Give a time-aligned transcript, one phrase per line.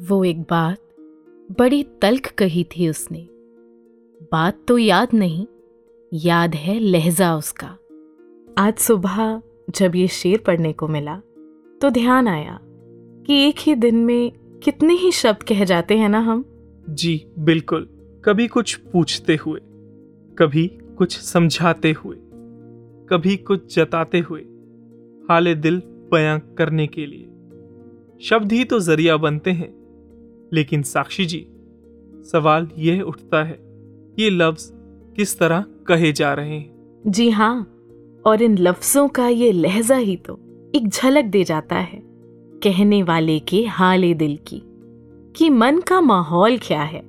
[0.00, 0.78] वो एक बात
[1.58, 3.18] बड़ी तल्ख कही थी उसने।
[4.32, 5.46] बात तो याद नहीं,
[6.12, 7.66] याद है लहजा उसका।
[8.58, 11.16] आज सुबह जब ये शेर पढ़ने को मिला
[11.80, 12.58] तो ध्यान आया
[13.26, 14.32] कि एक ही दिन में
[14.64, 16.44] कितने ही शब्द कह जाते हैं ना हम।
[16.90, 17.88] जी, बिल्कुल।
[18.24, 19.60] कभी कुछ पूछते हुए,
[20.38, 20.66] कभी
[20.98, 22.16] कुछ समझाते हुए,
[23.10, 24.40] कभी कुछ जताते हुए,
[25.30, 25.82] हाले दिल
[26.12, 27.26] बयां करने के लिए।
[28.20, 29.79] शब्द ही तो ज़रिया बनते हैं।
[30.52, 31.46] लेकिन साक्षी जी
[32.32, 33.58] सवाल यह उठता है
[34.18, 34.70] ये लफ्ज
[35.16, 37.02] किस तरह कहे जा रहे हैं?
[37.06, 37.60] जी हाँ
[38.26, 40.38] और इन लफ्जों का ये लहजा ही तो
[40.74, 42.02] एक झलक दे जाता है
[42.62, 44.62] कहने वाले के हाले दिल की
[45.36, 47.00] कि मन का माहौल क्या है?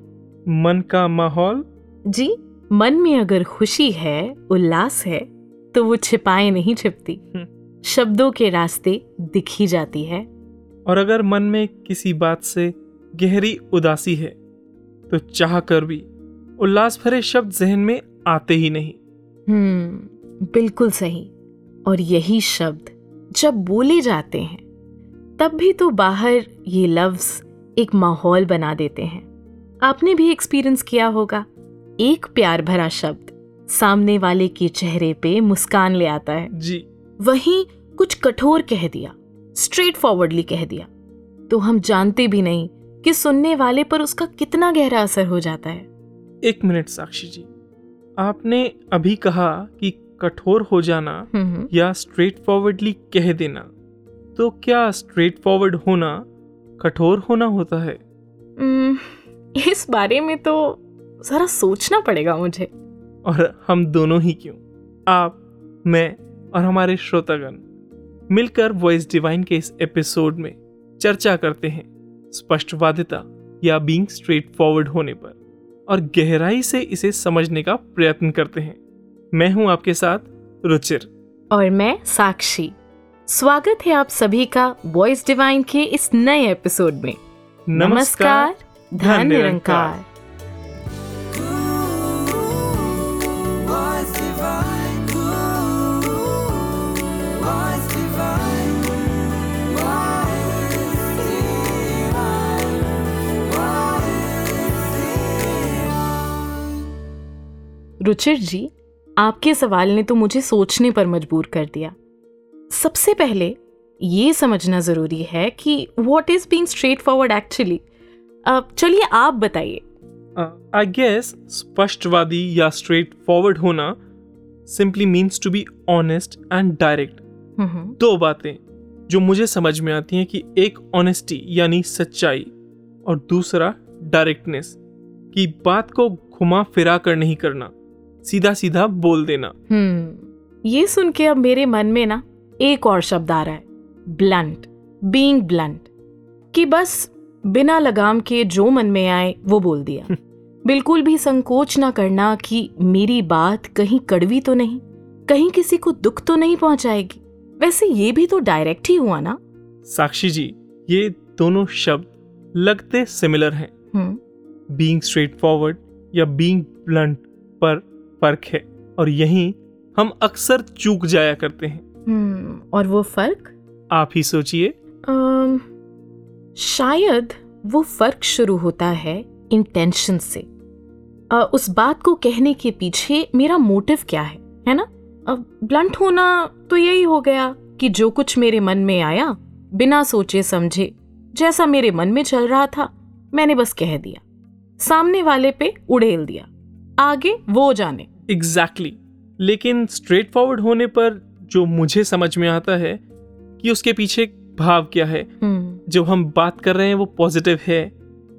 [0.47, 1.65] मन का माहौल?
[2.07, 2.37] जी
[2.71, 5.19] मन में अगर खुशी है उल्लास है
[5.75, 10.23] तो वो छिपाए नहीं छिपती। हम्म। शब्दों के रास्ते दिखी जाती है।
[10.87, 12.73] और अगर मन में किसी बात से
[13.15, 14.29] गहरी उदासी है
[15.11, 15.99] तो चाह कर भी
[16.59, 18.93] उल्लास भरे शब्द जहन में आते ही नहीं।
[19.47, 21.29] हम्म बिल्कुल सही।
[21.87, 22.89] और यही शब्द
[23.37, 27.43] जब बोले जाते हैं तब भी तो बाहर ये लफ्ज
[27.77, 31.45] एक माहौल बना देते हैं। आपने भी एक्सपीरियंस किया होगा।
[31.99, 33.31] एक प्यार भरा शब्द
[33.69, 36.83] सामने वाले के चेहरे पे मुस्कान ले आता है। जी।
[37.21, 37.65] वहीं
[37.97, 39.13] कुछ कठोर कह दिया
[39.55, 40.87] स्ट्रेट फॉरवर्डली कह दिया।
[41.47, 42.69] तो हम जानते भी नहीं
[43.03, 45.81] कि सुनने वाले पर उसका कितना गहरा असर हो जाता है।
[46.43, 47.45] एक मिनट साक्षी जी।
[48.19, 53.59] आपने अभी कहा कि कठोर हो जाना हम्म या स्ट्रेट फॉरवर्डली कह देना
[54.37, 56.25] तो क्या स्ट्रेट फॉरवर्ड होना
[56.81, 57.99] कठोर होना होता है?
[58.59, 58.97] हम्म,
[59.71, 60.77] इस बारे में तो
[61.29, 62.65] जरा सोचना पड़ेगा मुझे।
[63.25, 64.55] और हम दोनों ही क्यों?
[65.07, 65.37] आप
[65.87, 66.15] मैं
[66.51, 67.57] और हमारे श्रोतागण
[68.35, 70.55] मिलकर वॉइस डिवाइन के इस एपिसोड में
[71.01, 72.00] चर्चा करते हैं।
[72.31, 73.23] स्पष्टवादिता
[73.63, 78.75] या बींग स्ट्रेट फॉरवर्ड होने पर और गहराई से इसे समझने का प्रयत्न करते हैं।
[79.33, 80.19] मैं हूँ आपके साथ
[80.65, 81.07] रुचिर।
[81.51, 82.71] और मैं साक्षी।
[83.27, 87.15] स्वागत है आप सभी का वॉइस डिवाइन के इस नए एपिसोड में।
[87.69, 88.55] नमस्कार
[88.93, 90.10] धन निरंकार
[108.01, 108.69] रुचिर जी
[109.17, 111.93] आपके सवाल ने तो मुझे सोचने पर मजबूर कर दिया।
[112.71, 113.55] सबसे पहले
[114.01, 116.67] ये समझना ज़रूरी है कि what is being
[116.99, 117.79] straightforward actually
[118.77, 119.81] चलिए आप बताइए।
[120.75, 123.93] आई गेस स्पष्टवादी या स्ट्रेट फॉरवर्ड होना
[124.67, 127.21] simply means to be honest and direct
[127.99, 128.55] दो बातें
[129.07, 132.41] जो मुझे समझ में आती हैं कि एक ऑनेस्टी यानी सच्चाई
[133.07, 133.73] और दूसरा
[134.03, 134.73] डायरेक्टनेस
[135.33, 137.71] कि बात को घुमा फिरा कर नहीं करना।
[138.25, 142.23] सीधा सीधा बोल देना। हम्म ये सुन के अब मेरे मन में ना
[142.61, 143.63] एक और शब्द आ रहा है
[144.09, 144.67] ब्लंट
[145.03, 145.79] बीइंग ब्लंट
[146.55, 147.11] कि बस
[147.45, 150.15] बिना लगाम के जो मन में आए वो बोल दिया।
[150.67, 154.79] बिल्कुल भी संकोच ना करना कि मेरी बात कहीं कड़वी तो नहीं
[155.29, 157.21] कहीं किसी को दुख तो नहीं पहुंचाएगी।
[157.59, 159.37] वैसे ये भी तो डायरेक्ट ही हुआ ना।
[159.85, 160.53] साक्षी जी
[160.89, 163.69] ये दोनों शब्द लगते सिमिलर हैं।
[164.71, 165.77] बीइंग स्ट्रेट फॉरवर्ड
[166.15, 167.17] या बीइंग ब्लंट
[167.63, 167.90] पर
[168.21, 168.65] फ़र्क है
[168.99, 169.53] और यहीं
[169.97, 173.47] हम अक्सर चूक जाया करते हैं। हम्म और वो फ़र्क?
[173.91, 174.67] आप ही सोचिए।
[176.57, 177.33] शायद
[177.65, 180.39] वो फ़र्क शुरू होता है इंटेंशन से।
[181.31, 184.83] अ, उस बात को कहने के पीछे मेरा मोटिव क्या है है ना?
[185.27, 189.37] अब ब्लंट होना तो यही हो गया कि जो कुछ मेरे मन में आया
[189.73, 190.95] बिना सोचे समझे
[191.33, 192.93] जैसा मेरे मन में चल रहा था
[193.33, 194.21] मैंने बस कह दिया।
[194.79, 196.47] सामने वाले पे उड़ेल दिया।
[196.99, 199.39] आगे वो जाने। Exactly exactly.
[199.39, 202.99] लेकिन स्ट्रेट फॉरवर्ड होने पर जो मुझे समझ में आता है
[203.61, 204.25] कि उसके पीछे
[204.59, 207.91] भाव क्या है। हम्म। जो हम बात कर रहे हैं वो पॉजिटिव है।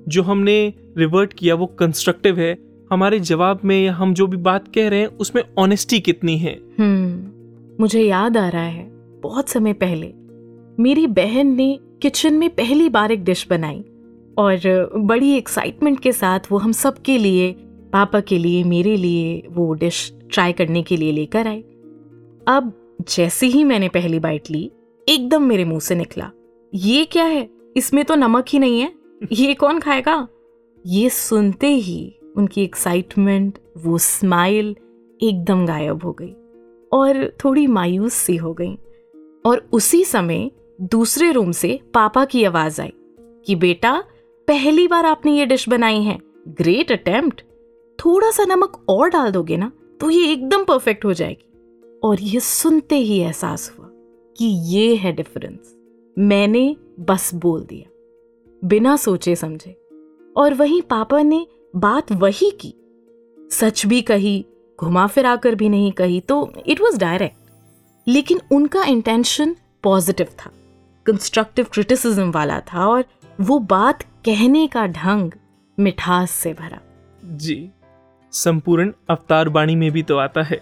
[0.09, 2.59] जो हमने रिवर्ट किया वो कंस्ट्रक्टिव है।
[2.93, 6.61] हमारे जवाब में या हम जो भी बात कह रहे हैं उसमें ऑनेस्टी कितनी है।
[6.81, 7.33] हम्म।
[7.81, 8.91] मुझे याद आ रहा है
[9.21, 10.13] बहुत समय पहले
[10.83, 13.85] मेरी बहन ने किचन में पहली बार एक डिश बनाई
[14.39, 17.57] और बड़ी एक्साइटमेंट के साथ वो हम सबके लिए
[17.93, 21.61] पापा के लिए, मेरे लिए वो डिश ट्राई करने के लिए लेकर आई
[22.49, 22.73] अब
[23.17, 24.71] जैसे ही मैंने पहली बाइट ली,
[25.09, 26.31] एकदम मेरे मुँह से निकला।
[26.75, 27.51] ये क्या है?
[27.77, 28.93] इसमें तो नमक ही नहीं है।
[29.33, 30.29] ये कौन खाएगा?
[30.87, 34.77] ये सुनते ही उनकी एक्साइटमेंट वो स्माइल
[35.23, 36.35] एकदम गायब हो गई
[36.93, 38.79] और थोड़ी मायूस सी हो गई।
[39.47, 40.51] और उसी समय
[40.81, 42.93] दूसरे रूम से पापा की आवाज़ आई
[43.47, 44.05] कि, बेटा,
[44.49, 46.19] पहली बार आपने ये डिश बनाई है।
[46.49, 47.43] ग्रेट अटेम्प्ट
[47.99, 52.41] थोड़ा सा नमक और डाल दोगे ना तो ये एकदम परफेक्ट हो जाएगी। और ये
[52.41, 53.89] सुनते ही एहसास हुआ
[54.37, 55.75] कि ये है डिफरेंस
[56.17, 56.65] मैंने
[57.01, 57.89] बस बोल दिया,
[58.63, 59.77] बिना सोचे समझे।
[60.37, 61.47] और वहीं पापा ने
[61.77, 62.75] बात वही की।
[63.51, 64.45] सच भी कही,
[64.79, 67.37] घुमा फिरा कर भी नहीं कही तो इट वॉज़ डायरेक्ट
[68.07, 70.51] लेकिन उनका इंटेंशन पॉजिटिव था
[71.07, 73.05] कंस्ट्रक्टिव क्रिटिसिज्म वाला था और
[73.41, 75.31] वो बात कहने का ढंग
[75.79, 76.81] मिठास से भरा।
[77.25, 77.71] जी।
[78.33, 80.61] संपूर्ण अवतार बाणी में भी तो आता है।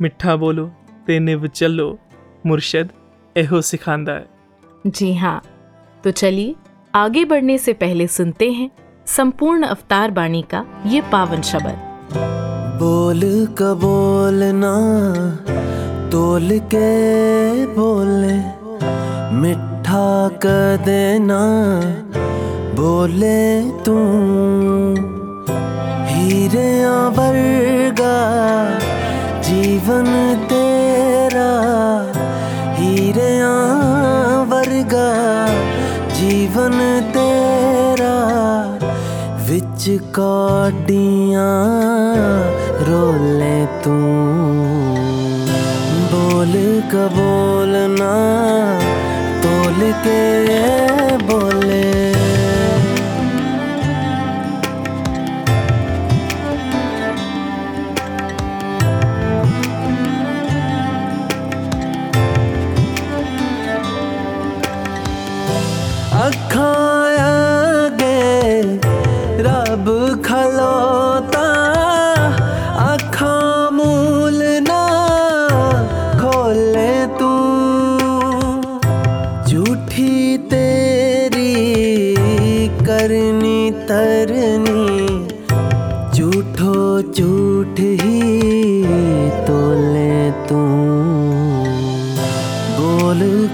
[0.00, 0.64] मिठा बोलो
[1.06, 1.88] ते निव चलो
[2.46, 2.90] मुर्शद
[3.36, 5.42] एहो सिखांदा है। जी हाँ
[6.04, 6.54] तो चलिए
[6.94, 8.70] आगे बढ़ने से पहले सुनते हैं
[9.06, 11.88] संपूर्ण अवतार बाणी का ये पावन शब्द।
[12.80, 13.20] बोल
[13.58, 14.72] का बोलना
[16.12, 18.36] तोल के बोले
[19.36, 20.08] मिठा
[20.44, 21.42] क देना
[22.74, 23.40] बोले
[23.84, 23.98] तू
[26.30, 26.72] हीरे
[27.14, 28.16] वर्गा
[29.46, 30.10] जीवन
[30.50, 31.48] तेरा
[32.76, 33.32] हीरे
[34.52, 35.08] वर्गा
[36.18, 36.76] जीवन
[37.16, 38.12] तेरा
[39.48, 39.86] विच
[40.18, 41.48] कौडियाँ
[42.90, 43.96] रोले तू
[46.12, 46.54] बोल
[46.92, 48.14] का बोलना
[49.46, 50.22] तोल के
[51.32, 52.09] बोले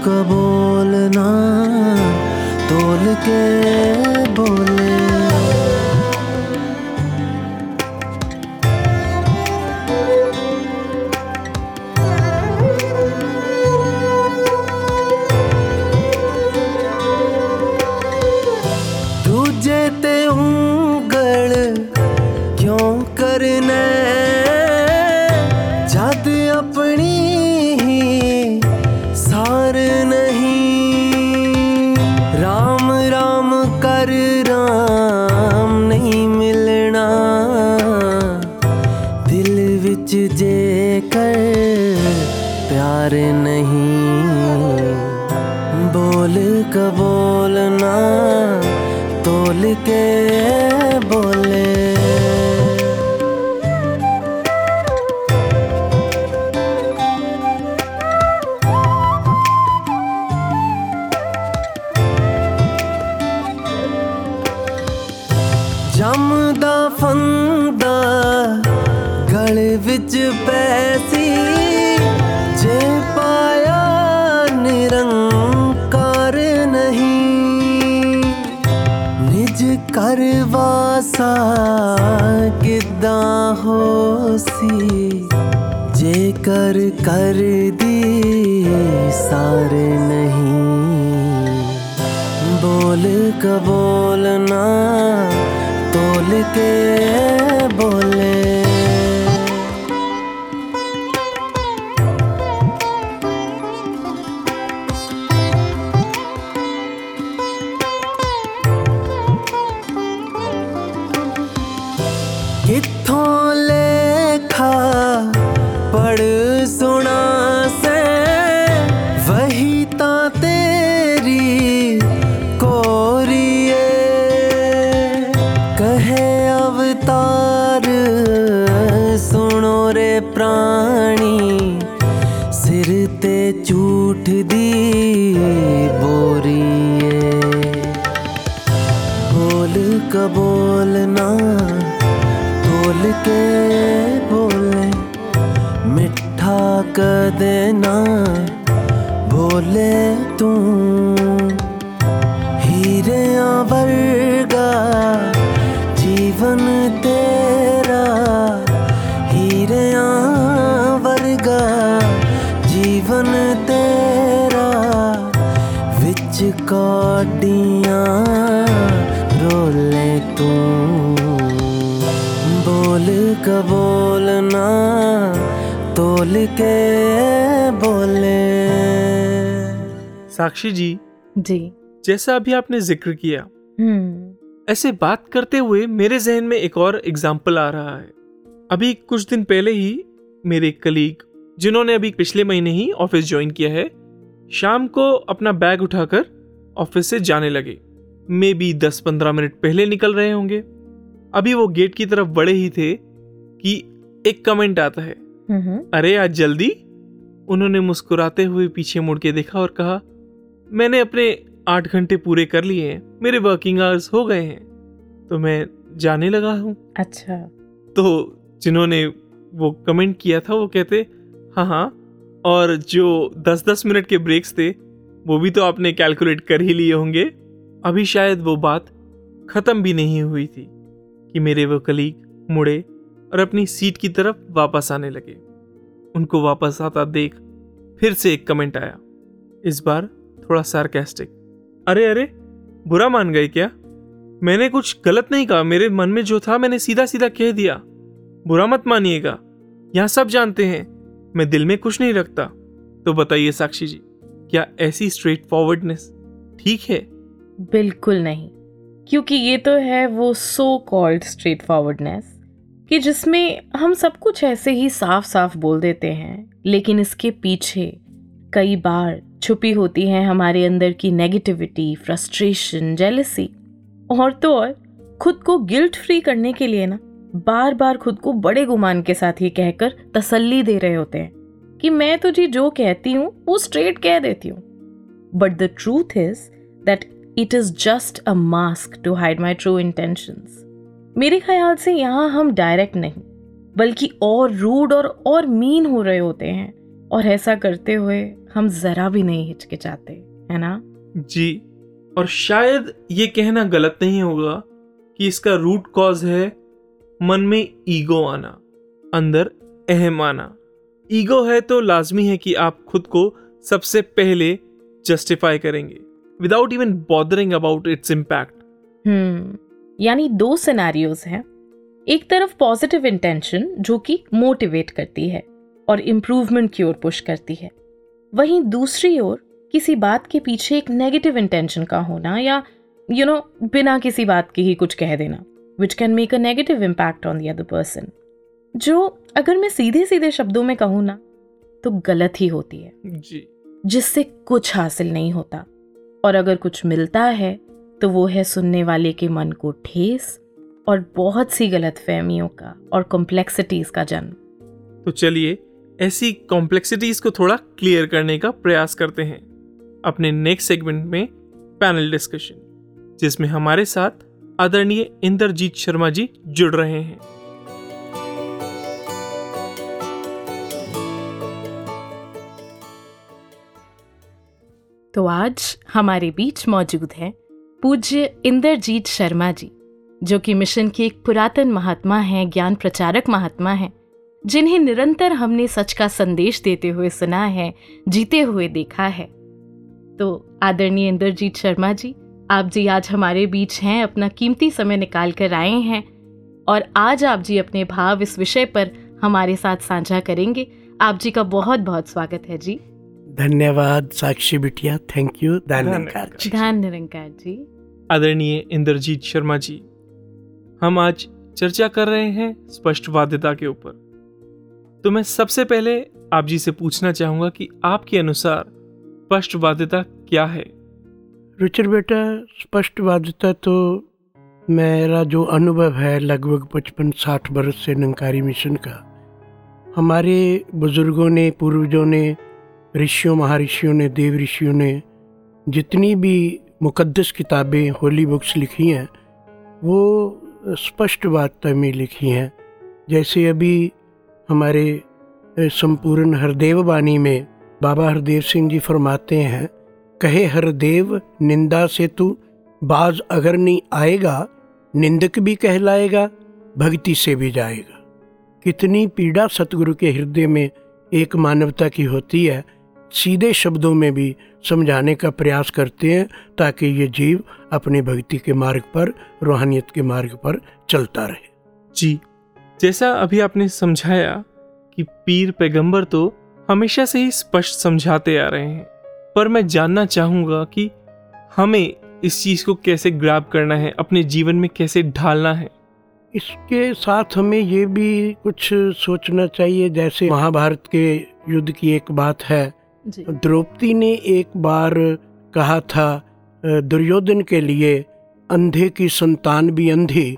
[0.07, 1.27] का बोलना
[2.69, 3.43] तोल के
[4.33, 5.06] बोले।
[80.96, 81.34] ਵਾਸਾ
[82.62, 85.26] ਕਿੱਦਾਂ ਹੋਸੀ
[85.96, 88.00] ਜੇ ਕਰ ਕਰਦੀ
[89.18, 90.60] ਸਾਰੇ ਨਹੀਂ
[92.62, 93.04] बोल
[93.42, 94.58] का बोलना
[95.94, 96.66] तोल के
[97.78, 98.34] बोले
[112.67, 113.36] きっと
[176.27, 178.37] तोल के बोले।
[180.29, 180.87] साक्षी जी
[181.35, 181.59] जी।
[182.03, 183.41] जैसा अभी आपने ज़िक्र किया
[183.77, 188.11] हम्म। ऐसे बात करते हुए मेरे जहन में एक और एग्ज़ाम्पल आ रहा है।
[188.71, 190.03] अभी कुछ दिन पहले ही
[190.43, 191.23] मेरे कलीग
[191.57, 193.85] जिन्होंने अभी पिछले महीने ही ऑफ़िस ज्वाइन किया है
[194.51, 196.25] शाम को अपना बैग उठाकर
[196.77, 197.77] ऑफ़िस से जाने लगे।
[198.29, 200.59] मे बी दस पंद्रह मिनट पहले निकल रहे होंगे।
[201.33, 203.77] अभी वो गेट की तरफ़ बड़े ही थे कि
[204.25, 206.69] एक कमेंट आता है। अरे आज जल्दी?
[207.49, 209.99] उन्होंने मुस्कुराते हुए पीछे मुड़ के देखा और कहा
[210.67, 211.27] मैंने अपने
[211.67, 215.65] आठ घंटे पूरे कर लिए हैं मेरे वर्किंग आवर्स हो गए हैं तो मैं
[215.97, 217.37] जाने लगा हूँ। अच्छा।
[217.95, 218.03] तो
[218.61, 221.05] जिन्होंने वो कमेंट किया था वो कहते
[221.55, 221.85] हाँ हाँ
[222.45, 224.69] और जो दस दस मिनट के ब्रेक्स थे
[225.25, 227.23] वो भी तो आपने कैलकुलेट कर ही लिए होंगे।
[227.85, 228.85] अभी शायद वो बात
[229.49, 230.67] ख़त्म भी नहीं हुई थी
[231.33, 232.83] कि मेरे वो कलीग मुड़े
[233.33, 235.37] और अपनी सीट की तरफ़ वापस आने लगे।
[236.15, 237.35] उनको वापस आता देख
[237.99, 238.97] फिर से एक कमेंट आया।
[239.65, 240.09] इस बार
[240.49, 241.29] थोड़ा सार्केस्टिक
[241.87, 242.31] अरे अरे,
[242.87, 243.71] बुरा मान गए क्या?
[244.43, 247.81] मैंने कुछ गलत नहीं कहा। मेरे मन में जो था, मैंने सीधा सीधा कह दिया।
[248.47, 249.39] बुरा मत मानिएगा।
[249.95, 250.97] यहाँ सब जानते हैं।
[251.35, 252.45] मैं दिल में कुछ नहीं रखता।
[253.05, 256.13] तो बताइए साक्षी जी, क्या ऐसी स्ट्रेट फॉरवर्डनेस
[256.59, 257.07] ठीक है?
[257.71, 258.49] बिल्कुल नहीं।
[259.07, 262.36] क्योंकि ये तो है वो सो कॉल्ड स्ट्रेट फॉरवर्डनेस
[262.89, 267.97] कि जिसमें हम सब कुछ ऐसे ही साफ़ साफ़ बोल देते हैं, लेकिन इसके पीछे
[268.53, 273.49] कई बार छुपी होती है हमारे अंदर की नेगेटिविटी फ्रस्ट्रेशन जेलसी
[274.11, 274.75] और तो और,
[275.21, 276.99] खुद को गिल्ट फ्री करने के लिए ना
[277.35, 281.31] बार बार खुद को बड़े गुमान के साथ ये कहकर तसल्ली दे रहे होते हैं
[281.81, 284.61] कि मैं तो जी जो कहती हूँ, वो स्ट्रेट कह देती हूँ।
[285.35, 286.49] But the truth is
[286.85, 287.05] that
[287.37, 290.63] it is just a mask to hide my true intentions
[291.17, 293.21] मेरे ख्याल से यहाँ हम डायरेक्ट नहीं
[293.75, 298.19] बल्कि और रूड और और मीन हो रहे होते हैं। और ऐसा करते हुए
[298.53, 300.13] हम जरा भी नहीं हिचकिचाते
[300.51, 300.81] है ना?
[301.17, 301.61] जी
[302.17, 304.61] और शायद ये कहना गलत नहीं होगा
[305.19, 306.45] कि इसका रूट कॉज है
[307.19, 308.57] मन में ईगो आना
[309.13, 309.51] अंदर
[309.89, 310.53] अहम आना।
[311.09, 313.33] ईगो है तो लाजमी है कि आप खुद को
[313.65, 314.57] सबसे पहले
[315.05, 315.99] जस्टिफाई करेंगे
[316.39, 318.53] without even bothering about its impact
[319.05, 319.57] hmm.
[319.99, 321.43] यानी दो सिनेरियोज हैं।
[322.07, 325.43] एक तरफ़ पॉजिटिव इंटेंशन जो कि मोटिवेट करती है
[325.89, 327.71] और इम्प्रूवमेंट की ओर पुश करती है।
[328.35, 332.63] वहीं दूसरी ओर किसी बात के पीछे एक नेगेटिव इंटेंशन का होना या
[333.11, 335.43] यू you नो know, बिना किसी बात के ही कुछ कह देना
[335.79, 338.07] which can make a negative impact on the other person
[338.75, 341.19] जो अगर मैं सीधे सीधे शब्दों में कहूँ ना
[341.83, 343.47] तो गलत ही होती है। जी।
[343.85, 345.65] जिससे कुछ हासिल नहीं होता।
[346.25, 347.59] और अगर कुछ मिलता है
[348.01, 350.39] तो वो है सुनने वाले के मन को ठेस
[350.87, 354.29] और बहुत सी गलत फहमियों का और कॉम्प्लेक्सिटीज का जन्म।
[355.03, 355.57] तो चलिए
[356.01, 359.39] ऐसी कॉम्प्लेक्सिटीज को थोड़ा क्लियर करने का प्रयास करते हैं
[360.05, 361.27] अपने नेक्स्ट सेगमेंट में
[361.79, 364.11] पैनल डिस्कशन जिसमें हमारे साथ
[364.59, 367.19] आदरणीय इंद्रजीत शर्मा जी जुड़ रहे हैं।
[375.13, 377.33] तो आज हमारे बीच मौजूद हैं
[377.81, 379.71] पूज्य इंद्रजीत शर्मा जी,
[380.23, 383.93] जो कि मिशन के एक पुरातन महात्मा हैं, ज्ञान प्रचारक महात्मा हैं,
[384.45, 387.73] जिन्हें निरंतर हमने सच का संदेश देते हुए सुना है,
[388.09, 389.25] जीते हुए देखा है।
[390.17, 392.15] तो आदरणीय इंद्रजीत शर्मा जी,
[392.51, 396.03] आप जी आज हमारे बीच हैं, अपना कीमती समय निकाल कर आए हैं,
[396.65, 398.91] और आज आप जी अपने भाव इस विषय पर
[399.21, 400.67] हमारे साथ साझा करेंगे।
[401.01, 402.79] आप जी का बहुत बहुत स्वागत है जी।
[403.37, 407.67] धन्यवाद साक्षी बिटिया थैंक यू धन्यवाद। धन्यवाद जी। ध्यान निरंकार जी
[408.11, 409.81] आदरणीय इंद्रजीत शर्मा जी
[410.81, 411.27] हम आज
[411.57, 413.91] चर्चा कर रहे हैं स्पष्टवादिता के ऊपर
[415.03, 415.99] तो मैं सबसे पहले
[416.33, 418.63] आप जी से पूछना चाहूँगा कि आपके अनुसार
[419.23, 420.65] स्पष्टवादिता क्या है
[421.61, 423.75] रुचिर बेटा स्पष्टवादिता तो
[424.69, 429.03] मेरा जो अनुभव है लगभग पचपन साठ बरस से निरंकारी मिशन का
[429.95, 432.35] हमारे बुज़ुर्गों ने पूर्वजों ने
[432.97, 435.01] ऋषियों, महर्षियों ने, देव ऋषियों ने
[435.67, 439.07] जितनी भी मुकद्दस किताबें, होली बुक्स लिखी हैं,
[439.83, 442.51] वो स्पष्ट वार्ता में लिखी हैं।
[443.09, 443.91] जैसे अभी
[444.49, 445.01] हमारे
[445.59, 447.47] संपूर्ण हरदेव वाणी में
[447.81, 449.67] बाबा हरदेव सिंह जी फरमाते हैं,
[450.21, 452.37] कहे हरदेव, निंदा से तू
[452.81, 454.47] बाज अगर नहीं आएगा,
[454.93, 456.25] निंदक भी कहलाएगा,
[456.77, 458.03] भक्ति से भी जाएगा।
[458.63, 460.69] कितनी पीड़ा सतगुरु के हृदय में
[461.11, 462.63] एक मानवता की होती है
[463.11, 464.35] सीधे शब्दों में भी
[464.69, 470.01] समझाने का प्रयास करते हैं ताकि ये जीव अपनी भक्ति के मार्ग पर रूहानियत के
[470.01, 471.47] मार्ग पर चलता रहे।
[471.97, 472.19] जी
[472.81, 474.43] जैसा अभी आपने समझाया
[474.95, 476.35] कि पीर पैगंबर तो
[476.69, 478.83] हमेशा से ही स्पष्ट समझाते आ रहे हैं
[479.35, 480.91] पर मैं जानना चाहूँगा कि
[481.55, 485.69] हमें इस चीज़ को कैसे ग्रैब करना है अपने जीवन में कैसे ढालना है?
[486.35, 491.15] इसके साथ हमें ये भी कुछ सोचना चाहिए जैसे महाभारत के
[491.49, 492.76] युद्ध की एक बात है
[493.07, 494.93] द्रौपदी ने एक बार
[495.53, 496.09] कहा था
[496.63, 497.97] दुर्योधन के लिए
[498.49, 500.37] अंधे की संतान भी अंधी।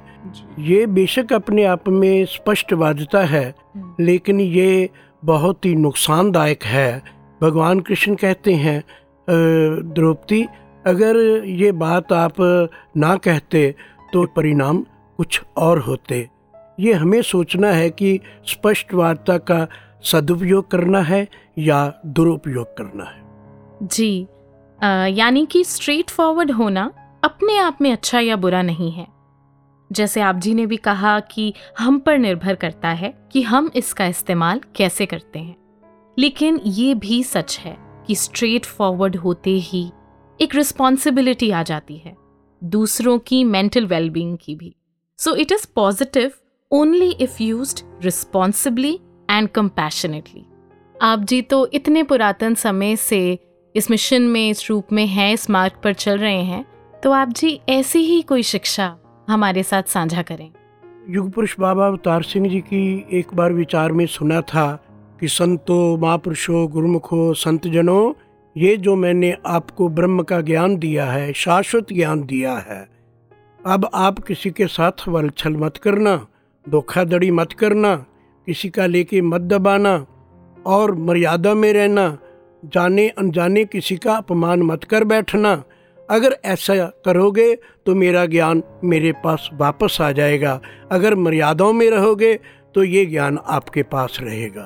[0.60, 3.54] ये बेशक अपने आप में स्पष्टवादिता है
[4.00, 4.90] लेकिन ये
[5.24, 7.02] बहुत ही नुकसानदायक है।
[7.42, 8.84] भगवान कृष्ण कहते हैं
[9.28, 10.46] द्रौपदी
[10.86, 12.36] अगर ये बात आप
[12.98, 13.74] ना कहते
[14.14, 14.86] तो परिणाम
[15.20, 16.28] कुछ और होते।
[16.80, 19.68] ये हमें सोचना है कि स्पष्टवादिता का
[20.04, 21.28] सदुपयोग करना है
[21.58, 23.22] या दुरुपयोग करना है?
[23.84, 24.28] जी
[25.12, 26.92] यानी कि स्ट्रेट फॉरवर्ड होना
[27.24, 29.08] अपने आप में अच्छा या बुरा नहीं है।
[29.92, 34.06] जैसे आप जी ने भी कहा कि हम पर निर्भर करता है कि हम इसका
[34.06, 35.56] इस्तेमाल कैसे करते हैं।
[36.18, 37.76] लेकिन ये भी सच है
[38.08, 39.90] कि स्ट्रेट फॉरवर्ड होते ही
[40.40, 42.16] एक रिस्पॉन्सिबिलिटी आ जाती है,
[42.62, 44.76] दूसरों की मेंटल वेलबींग की भी।
[45.20, 46.32] So it is positive
[46.72, 49.00] only if use responsibly
[49.30, 50.46] and compassionately
[51.02, 53.40] आप जी तो इतने पुरातन समय से
[53.76, 56.66] इस मिशन में, इस रूप में हैं, इस मार्ग पर चल रहे हैं
[57.04, 58.96] तो आप जी ऐसी ही कोई शिक्षा
[59.30, 60.52] हमारे साथ साझा करें।
[61.10, 64.66] युग पुरुष बाबा अवतार सिंह जी की एक बार विचार में सुना था
[65.20, 68.14] कि संतो, महापुरुषो, गुरुमुखो संत जनों
[68.56, 72.88] ये जो मैंने आपको ब्रह्म का ज्ञान दिया है, शाश्वत ज्ञान दिया है,
[73.66, 76.16] अब आप किसी के साथ वलछल मत करना,
[76.66, 77.94] धोखाधड़ी मत करना
[78.50, 80.06] किसी का लेके मत दबाना
[80.66, 82.18] और मर्यादा में रहना,
[82.66, 85.52] जाने अनजाने किसी का अपमान मत कर बैठना।
[86.10, 86.76] अगर ऐसा
[87.06, 87.54] करोगे
[87.86, 92.34] तो मेरा ज्ञान मेरे पास वापस आ जाएगा। अगर मर्यादाओं में रहोगे
[92.76, 94.66] तो ये ज्ञान आपके पास रहेगा।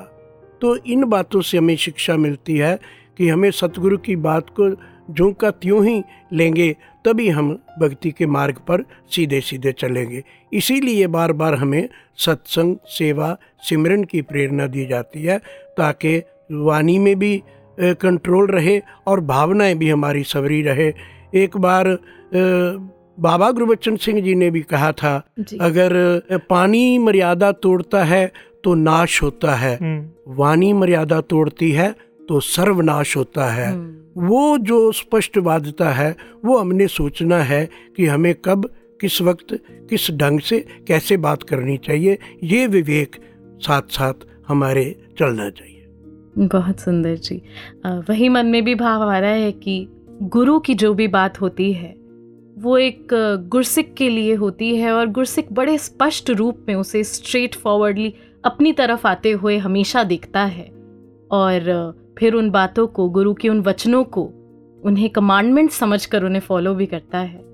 [0.60, 2.78] तो इन बातों से हमें शिक्षा मिलती है
[3.18, 4.70] कि हमें सतगुरु की बात को
[5.10, 6.70] ज्यों का त्यों ही लेंगे
[7.04, 13.36] तभी हम भक्ति के मार्ग पर सीधे सीधे चलेंगे। इसीलिए बार बार हमें सत्संग सेवा
[13.60, 15.38] सिमरन की प्रेरणा दी जाती है
[15.76, 16.16] ताकि
[16.52, 17.42] वाणी में भी
[17.80, 20.92] कंट्रोल रहे और भावनाएँ भी हमारी सवरी रहे।
[21.34, 21.96] एक बार
[23.20, 25.16] बाबा गुरुबच्चन सिंह जी ने भी कहा था
[25.60, 25.92] अगर
[26.50, 28.26] पानी मर्यादा तोड़ता है
[28.64, 31.94] तो नाश होता है। हम्म, वाणी मर्यादा तोड़ती है
[32.28, 38.34] तो सर्वनाश होता है। हम्म, वो जो स्पष्टवादिता है, वो हमने सोचना है कि हमें
[38.34, 43.16] कब, किस वक्त, किस ढंग से, कैसे बात करनी चाहिए। ये विवेक
[43.60, 44.14] साथ साथ
[44.48, 45.86] हमारे चलना चाहिए।
[46.38, 47.42] बहुत सुंदर जी।
[47.86, 49.88] वही मन में भी भाव आ रहा है कि
[50.22, 51.94] गुरु की जो भी बात होती है,
[52.58, 53.08] वो एक
[53.48, 58.72] गुरसिक के लिए होती है और गुरसिक बड़े स्पष्ट रूप में उसे स्ट्रेट फॉरवर्डली अपनी
[58.72, 60.64] तरफ़ आते हुए हमेशा दिखता है।
[61.30, 64.22] और फिर उन बातों को गुरु के उन वचनों को
[64.84, 67.44] उन्हें कमांडमेंट समझकर उन्हें फॉलो भी करता है।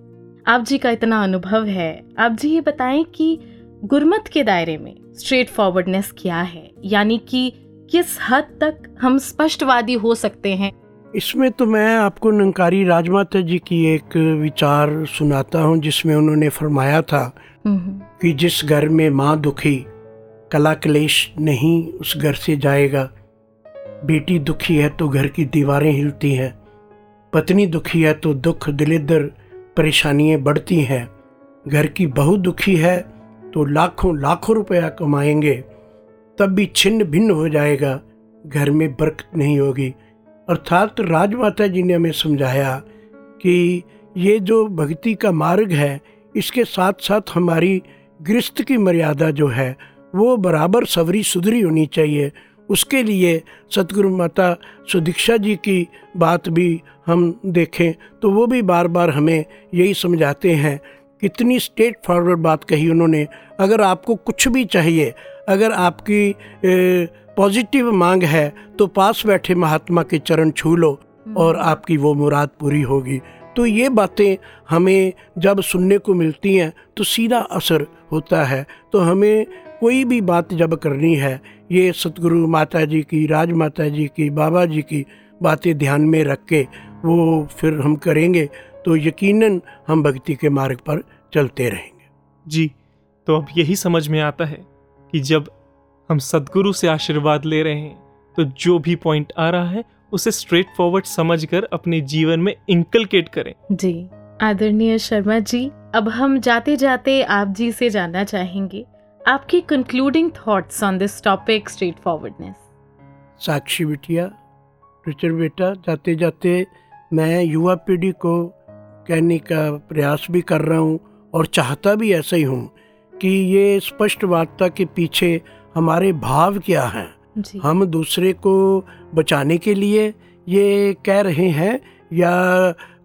[0.47, 3.39] आप जी का इतना अनुभव है। आप जी ये बताएँ कि
[3.85, 6.71] गुरमत के दायरे में स्ट्रेट फॉरवर्डनेस क्या है?
[6.85, 7.53] यानी कि
[7.91, 10.73] किस हद तक हम स्पष्टवादी हो सकते हैं?
[11.17, 17.03] इसमें तो मैं आपको नंकारी राजमाता जी की एक विचार सुनाता हूँ जिसमें उन्होंने फरमाया
[17.03, 19.77] था कि जिस घर में माँ दुखी
[20.53, 23.11] कला क्लेश नहीं उस घर से जाएगा।
[24.05, 26.59] बेटी दुखी है तो घर की दीवारें हिलती हैं।
[27.33, 29.23] पत्नी दुखी है तो दुख दिलिदर
[29.77, 31.11] परेशानियाँ बढ़ती हैं।
[31.69, 33.01] घर की बहू दुखी है
[33.55, 35.65] तो लाखों लाखों रुपया कमाएँगे।
[36.39, 38.01] तब भी छिन्न भिन्न हो जाएगा।
[38.47, 39.95] घर में बरकत नहीं होगी।
[40.49, 42.83] अर्थात राजमाता जी ने हमें समझाया
[43.15, 43.83] कि
[44.17, 46.01] ये जो भक्ति का मार्ग है,
[46.37, 47.83] इसके साथ साथ हमारी
[48.23, 49.77] गृहस्थ की मर्यादा जो है,
[50.15, 52.33] वो बराबर सवरी सुधरी होनी चाहिए।
[52.71, 53.43] उसके लिए
[53.75, 54.55] सतगुरु माता
[54.93, 60.53] सुदीक्षा जी की बात भी हम देखें तो वो भी बार बार हमें यही समझाते
[60.55, 60.79] हैं।
[61.23, 63.27] कितनी स्टेट फॉरवर्ड बात कही उन्होंने।
[63.61, 65.13] अगर आपको कुछ भी चाहिए
[65.49, 66.35] अगर आपकी
[67.37, 70.99] पॉजिटिव मांग है तो पास बैठे महात्मा के चरण छू लो
[71.37, 73.21] और आपकी वो मुराद पूरी होगी।
[73.57, 74.37] तो ये बातें
[74.71, 79.47] हमें जब सुनने को मिलती हैं तो सीधा असर होता है। तो हमें
[79.81, 81.41] कोई भी बात जब करनी है
[81.73, 85.05] ये सतगुरु माता जी की राज माता जी की बाबा जी की
[85.43, 86.63] बातें ध्यान में रख के
[87.05, 88.45] वो फिर हम करेंगे
[88.85, 91.03] तो यकीनन हम भक्ति के मार्ग पर
[91.35, 92.09] चलते रहेंगे।
[92.47, 92.71] जी
[93.27, 94.61] तो अब यही समझ में आता है
[95.13, 95.51] कि जब
[96.09, 97.99] हम सदगुरु से आशीर्वाद ले रहे हैं
[98.37, 102.55] तो जो भी पॉइंट आ रहा है उसे स्ट्रेट फॉरवर्ड समझ कर अपने जीवन में
[102.69, 104.09] इंकलकेट करें। जी
[104.43, 108.85] आदरणीय शर्मा जी अब हम जाते जाते आप जी से जानना चाहेंगे।
[109.29, 111.69] आपकी concluding thoughts on this topic
[112.05, 112.55] straightforwardness
[113.47, 114.25] Sakshi बिटिया
[115.09, 116.67] रिचर बेटा जाते जाते
[117.13, 118.35] मैं युवा पीढ़ी को
[119.09, 120.99] कहने का प्रयास भी कर रहा हूँ
[121.35, 122.71] और चाहता भी ऐसा ही हूँ
[123.13, 125.41] कि ये स्पष्ट वार्ता के पीछे
[125.75, 128.55] हमारे भाव क्या हैं। हम दूसरे को
[129.15, 130.15] बचाने के लिए
[130.49, 131.81] ये कह रहे हैं
[132.13, 132.33] या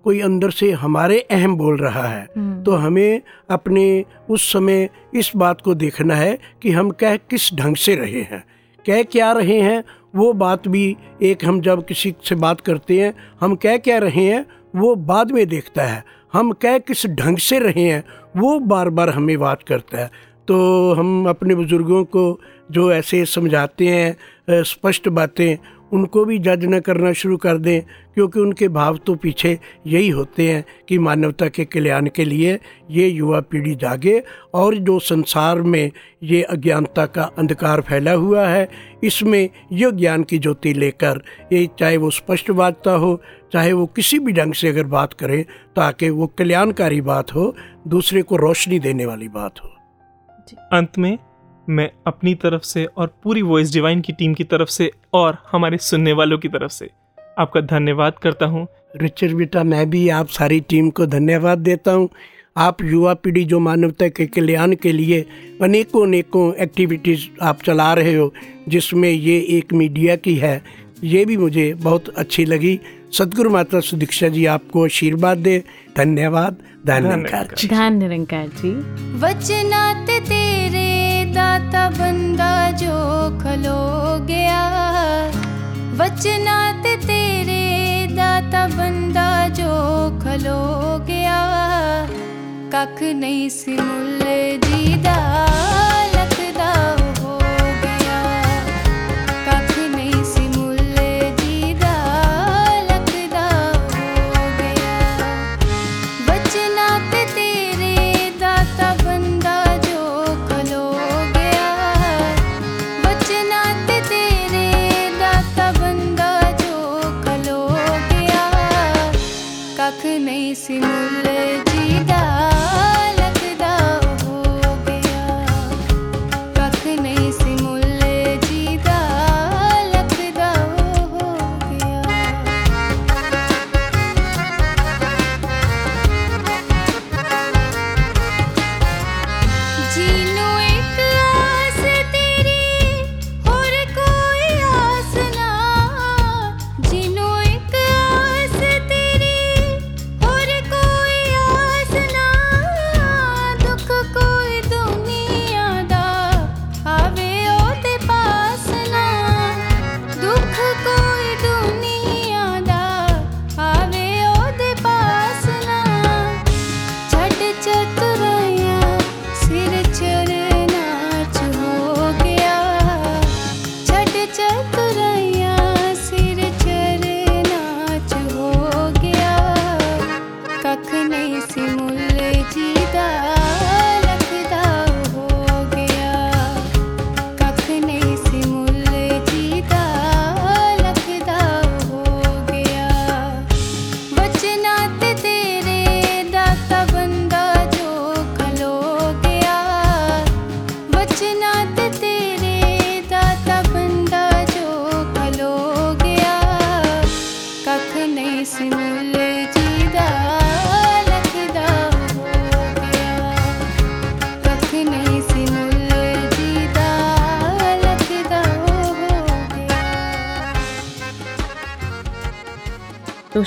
[0.05, 5.31] कोई अंदर से हमारे अहम बोल रहा है। हम्म, तो हमें अपने उस समय इस
[5.35, 8.43] बात को देखना है कि हम कह किस ढंग से रहे हैं।
[8.85, 9.83] कह क्या रहे हैं
[10.15, 10.85] वो बात भी
[11.21, 15.31] एक हम जब किसी से बात करते हैं हम कह क्या रहे हैं वो बाद
[15.31, 18.03] में देखता है। हम कह किस ढंग से रहे हैं
[18.37, 20.09] वो बार बार हमें बात करता है।
[20.47, 20.57] तो
[20.93, 22.39] हम अपने बुज़ुर्गों को
[22.71, 25.57] जो ऐसे समझाते हैं स्पष्ट बातें
[25.93, 27.81] उनको भी जज न करना शुरू कर दें,
[28.13, 32.59] क्योंकि उनके भाव तो पीछे यही होते हैं कि मानवता के कल्याण के लिए
[32.91, 34.21] ये युवा पीढ़ी जागे
[34.53, 35.91] और जो संसार में
[36.23, 38.67] ये अज्ञानता का अंधकार फैला हुआ है,
[39.03, 41.21] इसमें ये ज्ञान की ज्योति लेकर,
[41.53, 43.21] ये चाहे वो स्पष्ट वार्ता हो,
[43.53, 45.43] चाहे वो किसी भी ढंग से अगर बात करें,
[45.75, 47.55] ताकि वो कल्याणकारी बात हो,
[47.87, 49.69] दूसरे को रोशनी देने वाली बात हो।
[50.73, 51.17] अंत में
[51.69, 55.77] मैं अपनी तरफ़ से और पूरी वॉइस डिवाइन की टीम की तरफ़ से और हमारे
[55.77, 56.89] सुनने वालों की तरफ़ से
[57.39, 58.67] आपका धन्यवाद करता हूँ।
[59.01, 62.09] रिचर बेटा मैं भी आप सारी टीम को धन्यवाद देता हूँ।
[62.57, 65.21] आप युवा पीढ़ी जो मानवता के कल्याण के लिए
[65.61, 68.33] अनेकों अनेकों एक्टिविटीज़ आप चला रहे हो
[68.67, 70.61] जिसमें ये एक मीडिया की है
[71.03, 72.79] ये भी मुझे बहुत अच्छी लगी।
[73.13, 75.63] सदगुरु माता सुदीक्षा जी आपको आशीर्वाद दे।
[75.97, 78.71] धन्यवाद धन्यवाद। जी धन निरंकार जी।
[79.19, 80.94] वचनात तेरे
[81.35, 82.93] ਦਾਤਾ ਬੰਦਾ ਜੋ
[83.43, 84.61] ਖਲੋ ਗਿਆ।
[85.95, 89.73] ਵਚਨਾਂ ਤੇ ਤੇਰੇ ਦਾਤਾ ਬੰਦਾ ਜੋ
[90.23, 91.41] ਖਲੋ ਗਿਆ।
[92.71, 94.23] ਕੱਖ ਨਹੀਂ ਸਿਮੁੱਲ
[94.57, 95.47] ਜੀਦਾ